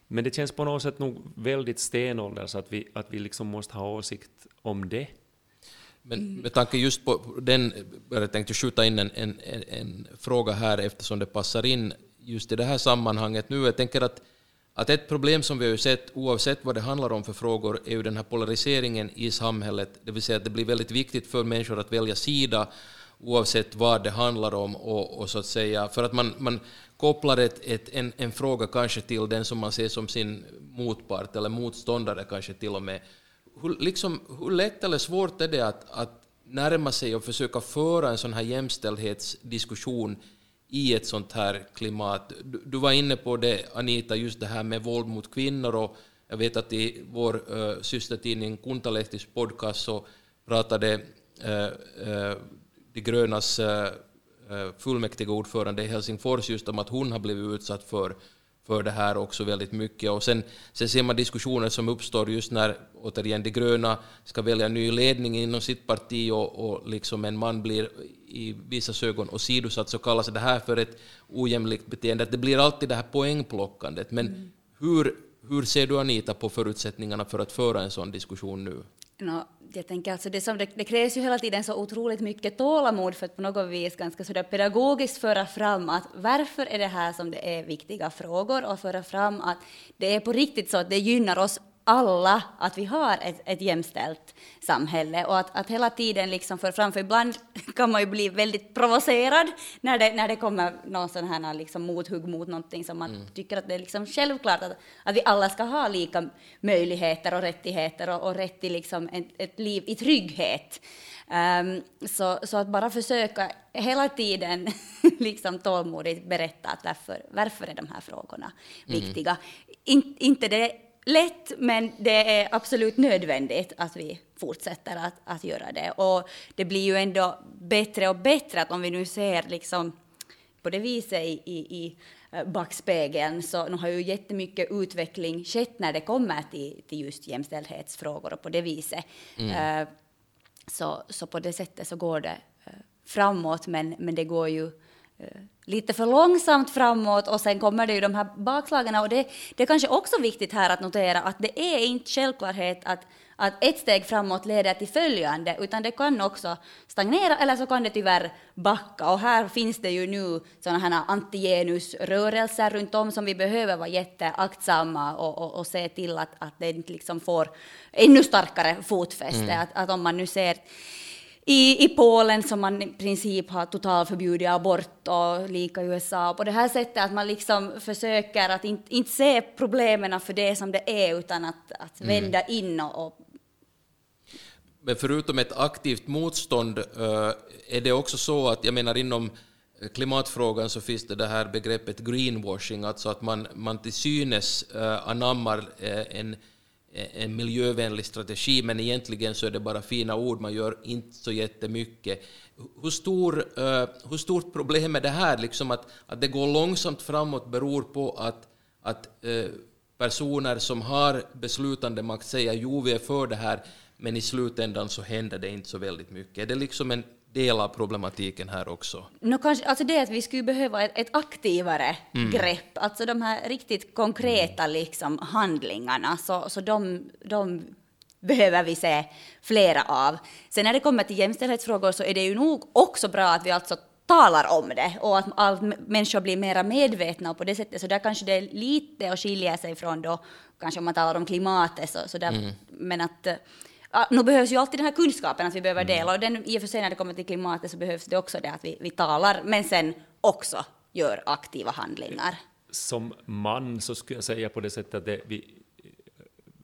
[0.07, 3.77] men det känns på något sätt nog väldigt stenålders att vi, att vi liksom måste
[3.77, 5.07] ha åsikt om det.
[6.01, 7.73] Men med tanke just på den,
[8.09, 12.55] jag tänkte skjuta in en, en, en, fråga här eftersom det passar in just i
[12.55, 13.65] det här sammanhanget nu.
[13.65, 14.21] Jag tänker att,
[14.73, 17.91] att ett problem som vi har sett, oavsett vad det handlar om för frågor, är
[17.91, 19.99] ju den här polariseringen i samhället.
[20.03, 22.67] Det vill säga att det blir väldigt viktigt för människor att välja sida
[23.19, 24.75] oavsett vad det handlar om.
[24.75, 26.59] Och, och så att säga, för att man, man
[26.97, 31.35] kopplar ett, ett, en, en fråga kanske till den som man ser som sin motpart
[31.35, 33.01] eller motståndare kanske till och med.
[33.61, 38.09] Hur, liksom, hur lätt eller svårt är det att, att närma sig och försöka föra
[38.09, 40.17] en sån här jämställdhetsdiskussion
[40.67, 42.33] i ett sånt här klimat?
[42.43, 45.95] Du, du var inne på det, Anita, just det här med våld mot kvinnor och
[46.29, 50.05] jag vet att i vår uh, systertidning Kuntalehtis podcast så
[50.45, 51.01] pratade
[51.45, 51.67] uh,
[52.07, 52.35] uh,
[52.97, 53.59] de grönas
[54.49, 58.15] Eh, fullmäktige ordförande i Helsingfors just om att hon har blivit utsatt för,
[58.67, 60.11] för det här också väldigt mycket.
[60.11, 64.67] Och sen, sen ser man diskussioner som uppstår just när återigen de gröna ska välja
[64.67, 67.89] ny ledning inom sitt parti och, och liksom en man blir
[68.27, 72.25] i vissa ögon åsidosatts så kallas det här för ett ojämlikt beteende.
[72.25, 74.11] Det blir alltid det här poängplockandet.
[74.11, 74.51] Men mm.
[74.79, 75.15] hur,
[75.49, 78.83] hur ser du Anita på förutsättningarna för att föra en sån diskussion nu?
[79.19, 82.57] No, jag tänker alltså det, som, det, det, krävs ju hela tiden så otroligt mycket
[82.57, 86.87] tålamod för att på något vis ganska så pedagogiskt föra fram att varför är det
[86.87, 89.57] här som det är viktiga frågor och föra fram att
[89.97, 93.61] det är på riktigt så att det gynnar oss alla att vi har ett, ett
[93.61, 97.37] jämställt samhälle och att, att hela tiden liksom för fram, för ibland
[97.75, 99.47] kan man ju bli väldigt provocerad
[99.81, 103.27] när det, när det kommer någon sån här liksom mothugg mot någonting som man mm.
[103.33, 107.41] tycker att det är liksom självklart att, att vi alla ska ha lika möjligheter och
[107.41, 110.81] rättigheter och, och rätt till liksom ett, ett liv i trygghet.
[111.61, 114.67] Um, så, så att bara försöka hela tiden
[115.19, 118.51] liksom tålmodigt berätta att varför, varför är de här frågorna
[118.87, 119.01] mm.
[119.01, 119.37] viktiga.
[119.83, 125.71] In, inte det lätt, men det är absolut nödvändigt att vi fortsätter att, att göra
[125.71, 125.91] det.
[125.91, 129.91] Och det blir ju ändå bättre och bättre att om vi nu ser liksom
[130.61, 131.97] på det viset i, i, i
[132.31, 137.27] eh, backspegeln så nu har ju jättemycket utveckling skett när det kommer till, till just
[137.27, 139.05] jämställdhetsfrågor och på det viset.
[139.37, 139.81] Mm.
[139.81, 139.87] Uh,
[140.67, 142.73] så, så på det sättet så går det uh,
[143.05, 144.71] framåt, men, men det går ju uh,
[145.67, 149.63] lite för långsamt framåt och sen kommer det ju de här bakslagen och det, det
[149.63, 152.99] är kanske också viktigt här att notera att det är inte självklarhet att,
[153.35, 157.83] att ett steg framåt leder till följande, utan det kan också stagnera eller så kan
[157.83, 159.11] det tyvärr backa.
[159.11, 163.87] Och här finns det ju nu sådana här antigenusrörelser runt om som vi behöver vara
[163.87, 167.49] jätteaktsamma och, och, och se till att, att det inte liksom får
[167.91, 169.43] ännu starkare fotfäste.
[169.43, 169.61] Mm.
[169.61, 170.57] Att, att om man nu ser
[171.49, 176.33] i, i Polen som man i princip har totalförbjudit abort och lika i USA.
[176.33, 180.55] På det här sättet att man liksom försöker att inte, inte se problemen för det
[180.55, 182.23] som det är utan att, att mm.
[182.23, 183.17] vända in och,
[184.81, 187.31] men förutom ett aktivt motstånd uh,
[187.69, 189.31] är det också så att, jag menar inom
[189.93, 195.09] klimatfrågan så finns det det här begreppet greenwashing, alltså att man, man till synes uh,
[195.09, 196.35] anammar uh, en
[196.97, 201.15] Eh, en miljövänlig strategi, men egentligen så är det bara fina ord, man gör inte
[201.15, 202.23] så jättemycket.
[202.81, 207.01] Hur, stor, eh, hur stort problem är det här, liksom att, att det går långsamt
[207.01, 208.47] framåt beror på att,
[208.81, 209.45] att eh,
[209.97, 213.63] personer som har beslutande makt säger jo, vi är för det här,
[213.97, 216.37] men i slutändan så händer det inte så väldigt mycket.
[216.37, 219.05] Är det liksom en del av problematiken här också?
[219.19, 222.31] No, kanske, alltså det att vi skulle behöva ett, ett aktivare mm.
[222.31, 224.73] grepp, alltså de här riktigt konkreta mm.
[224.73, 227.61] liksom, handlingarna, så, så de, de
[228.19, 229.05] behöver vi se
[229.41, 230.17] flera av.
[230.49, 233.51] Sen när det kommer till jämställdhetsfrågor så är det ju nog också bra att vi
[233.51, 237.81] alltså talar om det och att, att människor blir mera medvetna och på det sättet
[237.81, 240.19] så där kanske det är lite att skilja sig från då
[240.59, 242.51] kanske om man talar om klimatet så, så där, mm.
[242.67, 243.27] men att
[244.09, 246.61] nu behövs ju alltid den här kunskapen att vi behöver dela och den, i och
[246.61, 248.89] för sig när det kommer till klimatet så behövs det också det att vi, vi
[248.89, 252.35] talar men sen också gör aktiva handlingar.
[252.71, 255.57] Som man så skulle jag säga på det sättet att det, vi,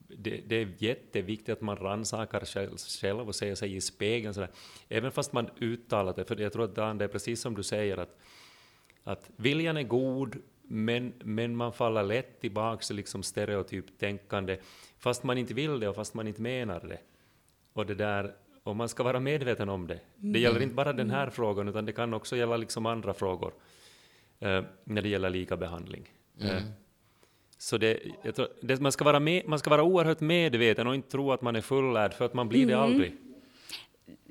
[0.08, 4.34] det, det, är jätteviktigt att man rannsakar själv, själv och ser sig i spegeln.
[4.34, 4.50] Sådär.
[4.88, 7.62] Även fast man uttalar det, för jag tror att Dan, det är precis som du
[7.62, 8.18] säger att,
[9.04, 14.58] att viljan är god, men, men man faller lätt tillbaka till liksom stereotypt tänkande,
[14.98, 16.98] fast man inte vill det och fast man inte menar det.
[17.74, 20.00] Och, det där, och man ska vara medveten om det.
[20.16, 21.32] Det gäller inte bara den här mm.
[21.32, 23.52] frågan, utan det kan också gälla liksom andra frågor
[24.40, 26.08] eh, när det gäller likabehandling.
[26.40, 26.56] Eh, mm.
[26.56, 26.62] Eh,
[27.58, 27.98] så det,
[28.36, 31.42] tror, det, man, ska vara med, man ska vara oerhört medveten och inte tro att
[31.42, 32.84] man är fullärd, för att man blir det mm.
[32.84, 33.14] aldrig.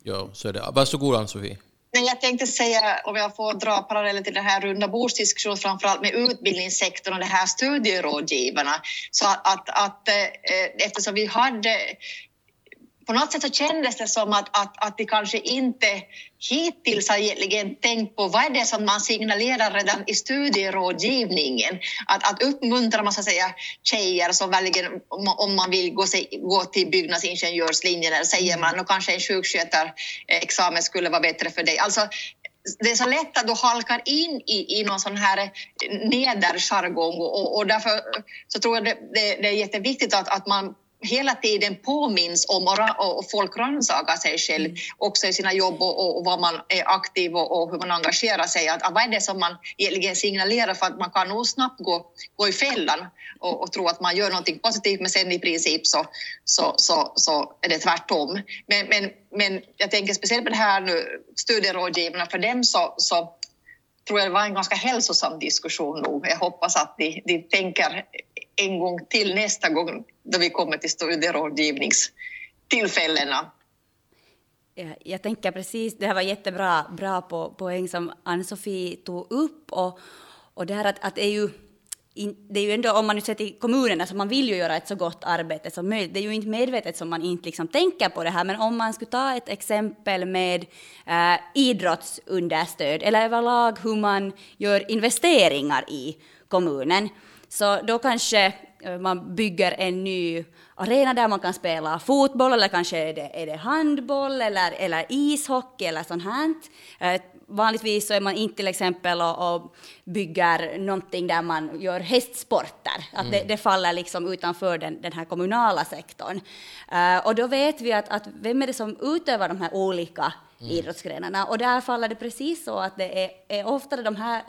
[0.04, 0.72] Ja, så är det.
[0.74, 1.58] Varsågod Ann-Sofie.
[1.94, 6.02] Men jag tänkte säga, om jag får dra paralleller till den här runda bordsdiskussionen, framförallt
[6.02, 8.76] med utbildningssektorn och de här studierådgivarna,
[9.12, 11.78] så att, att, att eh, eftersom vi hade
[13.06, 15.88] på något sätt så kändes det som att, att, att de kanske inte
[16.50, 21.80] hittills har egentligen tänkt på vad är det som man signalerar redan i studierådgivningen.
[22.08, 24.92] Att, att uppmuntra man så att säga, tjejer som väljer
[25.38, 30.84] om man vill gå, sig, gå till byggnadsingenjörslinjen, eller säger man att kanske en sjukskötarexamen
[30.84, 31.80] skulle vara bättre för dig.
[31.80, 32.08] Alltså,
[32.80, 35.52] det är så lätt att du halkar in i, i någon sån här
[36.10, 38.02] nederjargong och, och därför
[38.48, 42.68] så tror jag det, det, det är jätteviktigt att, att man hela tiden påminns om
[42.68, 46.84] och, och folk rannsakar sig själv också i sina jobb och, och vad man är
[46.88, 48.70] aktiv och, och, hur man engagerar sig.
[48.70, 51.80] Att, att vad är det som man egentligen signalerar för att man kan nog snabbt
[51.80, 53.08] gå, gå i fällan
[53.40, 56.06] och, och tro att man gör någonting positivt men sen i princip så,
[56.46, 58.42] så, så, så är det tvärtom.
[58.68, 63.34] Men, men, men jag tänker speciellt på det här nu, studierådgivarna, för dem så, så
[64.08, 66.28] tror jag det var en ganska hälsosam diskussion nog.
[66.28, 68.06] Jag hoppas att de, de tänker
[68.56, 73.52] en gång till nästa gång då vi kommer till studierådgivningstillfällena.
[75.04, 80.00] jag tänker precis, det här var jättebra bra på, poäng som Ann-Sofie tog upp och,
[80.54, 81.50] och det här att, att det är ju
[82.50, 84.78] det är ju ändå, om man nu ser till kommunerna, så man vill ju göra
[84.78, 86.14] ett så gott arbete som möjligt.
[86.14, 88.78] Det är ju inte medvetet som man inte liksom tänker på det här, men om
[88.78, 90.66] man skulle ta ett exempel med
[91.06, 96.18] eh, idrottsunderstöd, eller överlag hur man gör investeringar i
[96.48, 97.10] kommunen,
[97.54, 100.46] så då kanske äh, man bygger en ny
[100.76, 105.06] arena där man kan spela fotboll, eller kanske är det, är det handboll, eller, eller
[105.10, 106.54] ishockey, eller sånt här.
[107.00, 112.00] Äh, vanligtvis så är man inte till exempel och, och bygger någonting där man gör
[112.00, 113.06] hästsporter.
[113.14, 113.32] Att mm.
[113.32, 116.42] det, det, faller liksom utanför den, den här kommunala sektorn.
[116.94, 120.34] Uh, och då vet vi att, att vem är det som utövar de här olika
[120.60, 120.72] mm.
[120.72, 121.46] idrottsgrenarna?
[121.46, 124.44] Och där faller det precis så att det är, är oftare de här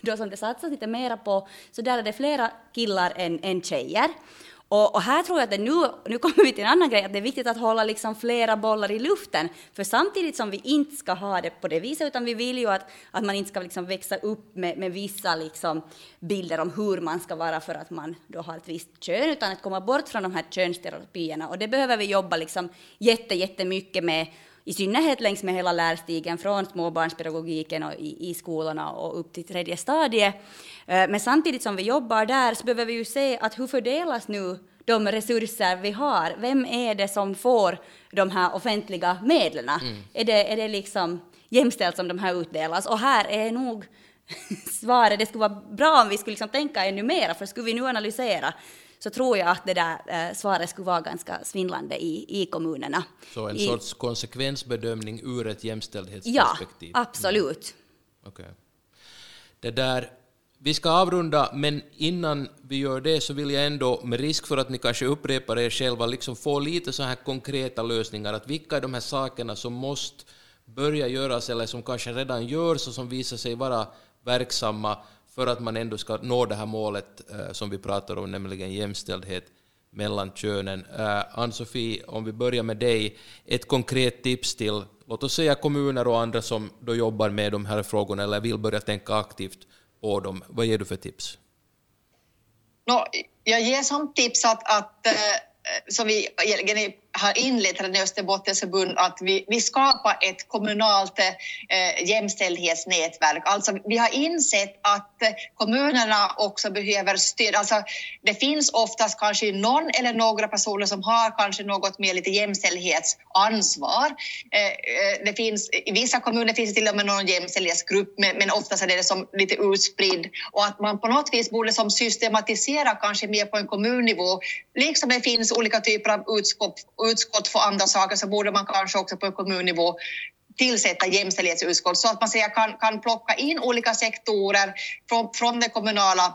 [0.00, 3.62] då som det satsas lite mera på, så där är det flera killar än, än
[3.62, 4.10] tjejer.
[4.72, 7.04] Och, och, här tror jag att det nu, nu kommer vi till en annan grej,
[7.04, 9.48] att det är viktigt att hålla liksom flera bollar i luften.
[9.72, 12.66] För samtidigt som vi inte ska ha det på det viset, utan vi vill ju
[12.66, 15.82] att, att man inte ska liksom växa upp med, med vissa liksom
[16.20, 19.52] bilder om hur man ska vara för att man då har ett visst kön, utan
[19.52, 21.48] att komma bort från de här könsstereotypierna.
[21.48, 24.26] Och det behöver vi jobba liksom jätte, jättemycket med
[24.64, 29.44] i synnerhet längs med hela lärstigen från småbarnspedagogiken och i, i skolorna och upp till
[29.44, 30.34] tredje stadiet.
[30.86, 34.28] Eh, men samtidigt som vi jobbar där så behöver vi ju se att hur fördelas
[34.28, 36.36] nu de resurser vi har?
[36.38, 37.78] Vem är det som får
[38.10, 39.68] de här offentliga medlen?
[39.68, 40.02] Mm.
[40.14, 42.86] Är, det, är det liksom jämställt som de här utdelas?
[42.86, 43.84] Och här är nog
[44.70, 47.74] svaret, det skulle vara bra om vi skulle liksom tänka ännu mer, för skulle vi
[47.74, 48.54] nu analysera
[49.02, 53.04] så tror jag att det där eh, svaret skulle vara ganska svindlande i, i kommunerna.
[53.34, 56.90] Så en I, sorts konsekvensbedömning ur ett jämställdhetsperspektiv?
[56.94, 57.74] Ja, absolut.
[58.22, 58.32] Mm.
[58.32, 58.46] Okay.
[59.60, 60.12] Det där,
[60.58, 64.56] vi ska avrunda, men innan vi gör det så vill jag ändå, med risk för
[64.56, 68.32] att ni kanske upprepar er själva, liksom få lite så här konkreta lösningar.
[68.32, 70.24] Att vilka är de här sakerna som måste
[70.64, 73.86] börja göras eller som kanske redan görs och som visar sig vara
[74.24, 74.98] verksamma
[75.40, 78.72] för att man ändå ska nå det här målet eh, som vi pratar om, nämligen
[78.72, 79.44] jämställdhet
[79.90, 80.86] mellan könen.
[80.98, 86.08] Eh, Ann-Sofie, om vi börjar med dig, ett konkret tips till, låt oss säga kommuner
[86.08, 89.58] och andra som då jobbar med de här frågorna eller vill börja tänka aktivt
[90.00, 90.44] på dem.
[90.48, 91.38] Vad ger du för tips?
[92.86, 93.04] No,
[93.44, 95.12] jag ger som tips att, att eh,
[95.88, 96.28] som vi
[97.12, 103.42] har inlett redan Österbottens förbund att vi, vi skapar ett kommunalt eh, jämställdhetsnätverk.
[103.44, 107.54] Alltså vi har insett att eh, kommunerna också behöver stöd.
[107.54, 107.82] Alltså,
[108.22, 114.06] det finns oftast kanske någon eller några personer som har kanske något mer lite jämställdhetsansvar.
[114.50, 118.36] Eh, eh, det finns, I vissa kommuner finns det till och med någon jämställdhetsgrupp men,
[118.36, 121.90] men oftast är det som lite utspridd och att man på något vis borde som
[121.90, 124.40] systematisera kanske mer på en kommunnivå.
[124.74, 128.98] Liksom det finns olika typer av utskott utskott för andra saker så borde man kanske
[128.98, 129.96] också på kommunnivå
[130.56, 134.74] tillsätta jämställdhetsutskott så att man säger, kan, kan plocka in olika sektorer
[135.08, 136.34] från, från det kommunala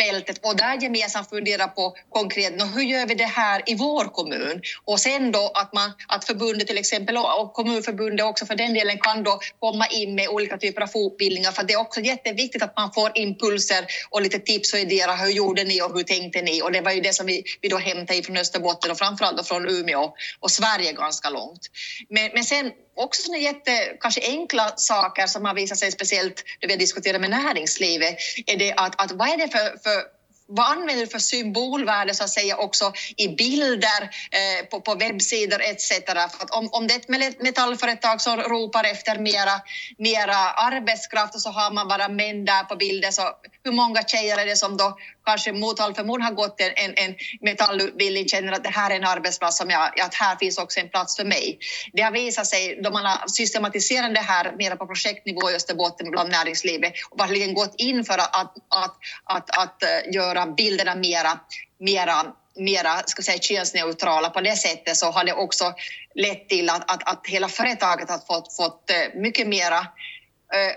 [0.00, 4.62] fältet och där gemensamt fundera på konkret, hur gör vi det här i vår kommun?
[4.84, 8.98] Och sen då att, man, att förbundet till exempel och kommunförbundet också för den delen
[8.98, 12.76] kan då komma in med olika typer av fortbildningar för det är också jätteviktigt att
[12.76, 15.24] man får impulser och lite tips och idéer.
[15.24, 16.62] Hur gjorde ni och hur tänkte ni?
[16.62, 19.68] Och det var ju det som vi, vi då hämtade från Österbotten och framförallt från
[19.68, 21.60] Umeå och Sverige ganska långt.
[22.08, 26.68] Men, men sen också såna jätte, kanske enkla saker som har visat sig speciellt när
[26.68, 30.20] vi har diskuterat med näringslivet, är det att, att vad är det för, för
[30.50, 35.60] vad använder du för symbolvärde så att säga också i bilder eh, på, på webbsidor
[35.62, 35.92] etc.
[36.06, 39.60] För att om, om det är ett metallföretag som ropar efter mera,
[39.98, 43.22] mera arbetskraft och så har man bara män där på bilder så
[43.64, 46.94] hur många tjejer är det som då kanske mot all förmodan har gått en, en,
[46.96, 50.80] en metallutbildning känner att det här är en arbetsplats som jag, att här finns också
[50.80, 51.58] en plats för mig.
[51.92, 56.10] Det har visat sig då man har systematiserat det här mera på projektnivå i Österbotten
[56.10, 60.94] bland näringslivet och verkligen gått in för att, att, att, att, att eh, göra bilderna
[60.94, 61.40] mera,
[61.80, 65.74] mera mera ska säga, könsneutrala på det sättet så har det också
[66.14, 69.86] lett till att, att, att hela företaget har fått, fått eh, mycket mera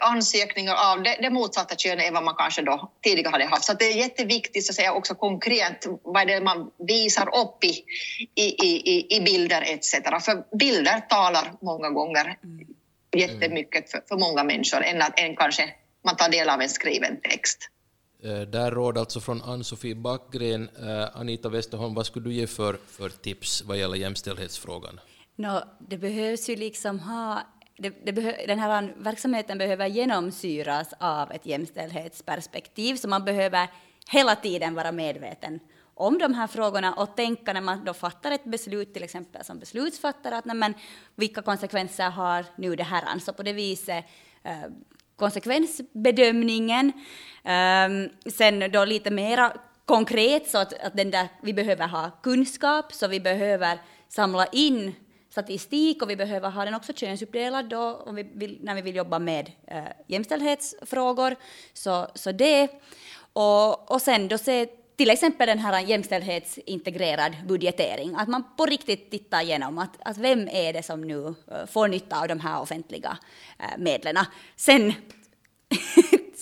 [0.01, 3.63] ansökningar av det, det motsatta könet än vad man kanske då tidigare hade haft.
[3.63, 7.83] Så det är jätteviktigt att säga också konkret vad är det man visar upp i,
[8.35, 9.91] i, i, i bilder etc.
[10.25, 12.37] För bilder talar många gånger
[13.15, 17.21] jättemycket för, för många människor än att än kanske man tar del av en skriven
[17.21, 17.69] text.
[18.23, 20.69] Eh, där råd alltså från Ann-Sofie Backgren.
[20.79, 24.99] Eh, Anita Westerholm, vad skulle du ge för, för tips vad gäller jämställdhetsfrågan?
[25.35, 27.41] No, det behövs ju liksom ha
[27.77, 33.67] det, det den här verksamheten behöver genomsyras av ett jämställdhetsperspektiv, så man behöver
[34.09, 35.59] hela tiden vara medveten
[35.95, 39.59] om de här frågorna och tänka när man då fattar ett beslut, till exempel som
[39.59, 40.73] beslutsfattare, att nej, men,
[41.15, 43.19] vilka konsekvenser har nu det här?
[43.19, 44.05] Så på det viset
[44.43, 44.63] eh,
[45.15, 46.91] konsekvensbedömningen.
[47.43, 49.53] Um, sen då lite mera
[49.85, 54.95] konkret så att, att den där, vi behöver ha kunskap, så vi behöver samla in
[55.33, 58.95] statistik och vi behöver ha den också könsuppdelad då, om vi vill, när vi vill
[58.95, 61.35] jobba med eh, jämställdhetsfrågor.
[61.73, 62.67] Så, så det.
[63.33, 64.65] Och, och sen då se
[64.95, 70.47] till exempel den här jämställdhetsintegrerad budgetering, att man på riktigt tittar igenom att, att vem
[70.47, 73.17] är det som nu eh, får nytta av de här offentliga
[73.59, 74.25] eh, medlen.
[74.55, 74.93] Sen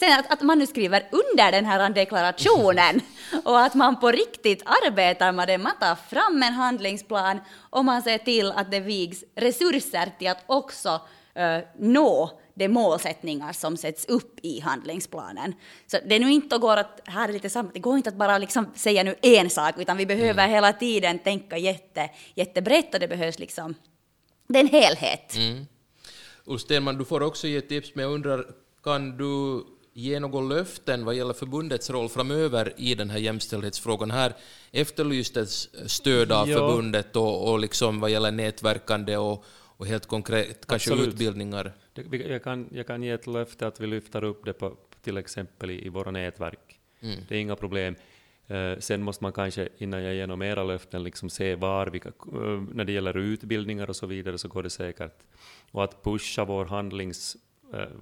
[0.02, 3.02] Sen att, att, man nu skriver under den här deklarationen
[3.43, 5.58] och att man på riktigt arbetar med det.
[5.58, 7.39] Man tar fram en handlingsplan
[7.70, 10.89] och man ser till att det vigs resurser till att också
[11.38, 15.54] uh, nå de målsättningar som sätts upp i handlingsplanen.
[15.88, 18.16] Så det är nu inte går att, här är lite samma, det går inte att
[18.16, 20.49] bara liksom säga nu en sak, utan vi behöver mm.
[20.49, 23.76] hela tiden tänka jätte, jättebrett och det behövs liksom,
[24.47, 25.36] det är en helhet.
[25.36, 25.66] Mm.
[26.45, 28.45] Ulf Stenman, du får också ge tips, men jag undrar,
[28.84, 29.64] kan du
[29.94, 34.12] ge några löften vad gäller förbundets roll framöver i den här jämställdhetsfrågan?
[34.12, 34.34] Här
[34.72, 36.58] efterlystes stöd av ja.
[36.58, 39.46] förbundet och, och liksom vad gäller nätverkande och,
[39.78, 41.14] och helt konkret kanske Absolut.
[41.14, 41.74] utbildningar.
[42.12, 45.70] Jag kan, jag kan ge ett löfte att vi lyfter upp det på, till exempel
[45.70, 46.80] i, i våra nätverk.
[47.02, 47.20] Mm.
[47.28, 47.96] Det är inga problem.
[48.52, 52.10] Uh, sen måste man kanske, innan jag ger några mera löften, liksom se var, vilka,
[52.10, 55.24] uh, när det gäller utbildningar och så vidare, så går det säkert.
[55.72, 57.38] Och att pusha vår handlings,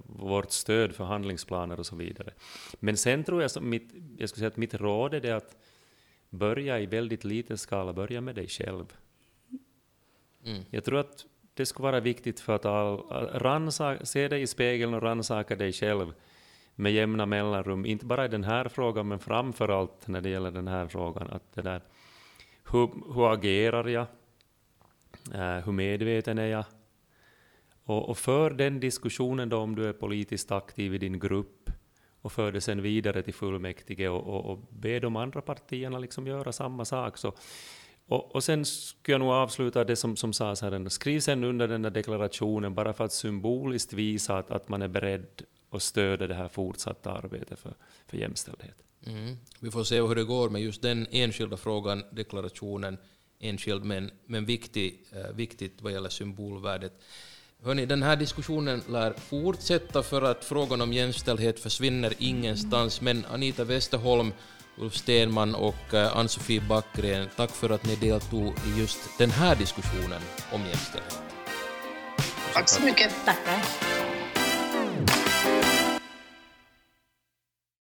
[0.06, 2.32] vårt stöd för handlingsplaner och så vidare.
[2.80, 5.56] Men sen tror jag, som mitt, jag skulle säga att mitt råd är det att
[6.30, 8.96] börja i väldigt liten skala, börja med dig själv.
[10.44, 10.62] Mm.
[10.70, 12.98] Jag tror att det skulle vara viktigt för att all,
[13.28, 16.12] ransa, se dig i spegeln och rannsaka dig själv
[16.74, 20.50] med jämna mellanrum, inte bara i den här frågan, men framför allt när det gäller
[20.50, 21.30] den här frågan.
[21.30, 21.82] Att det där,
[22.72, 24.06] hur, hur agerar jag?
[25.34, 26.64] Uh, hur medveten är jag?
[27.84, 31.70] Och, och för den diskussionen då om du är politiskt aktiv i din grupp
[32.22, 36.26] och för det sen vidare till fullmäktige och, och, och be de andra partierna liksom
[36.26, 37.18] göra samma sak.
[37.18, 37.34] Så
[38.10, 41.68] och, och sen skulle jag nog avsluta det som, som sades här, skriv sen under
[41.68, 46.26] den där deklarationen bara för att symboliskt visa att, att man är beredd att stödja
[46.26, 47.74] det här fortsatta arbetet för,
[48.06, 48.76] för jämställdhet.
[49.06, 49.36] Mm.
[49.60, 52.98] Vi får se hur det går med just den enskilda frågan, deklarationen,
[53.38, 56.92] enskild men, men viktig, eh, viktigt vad gäller symbolvärdet.
[57.64, 63.64] Hörrni, den här diskussionen lär fortsätta för att frågan om jämställdhet försvinner ingenstans, men Anita
[63.64, 64.32] Westerholm
[64.78, 69.56] Ulf Stenman och eh, Ann-Sofie Backgren, tack för att ni deltog i just den här
[69.56, 70.20] diskussionen
[70.52, 71.22] om jämställdhet.
[72.54, 73.12] Tack så mycket.
[73.24, 74.09] Tackar.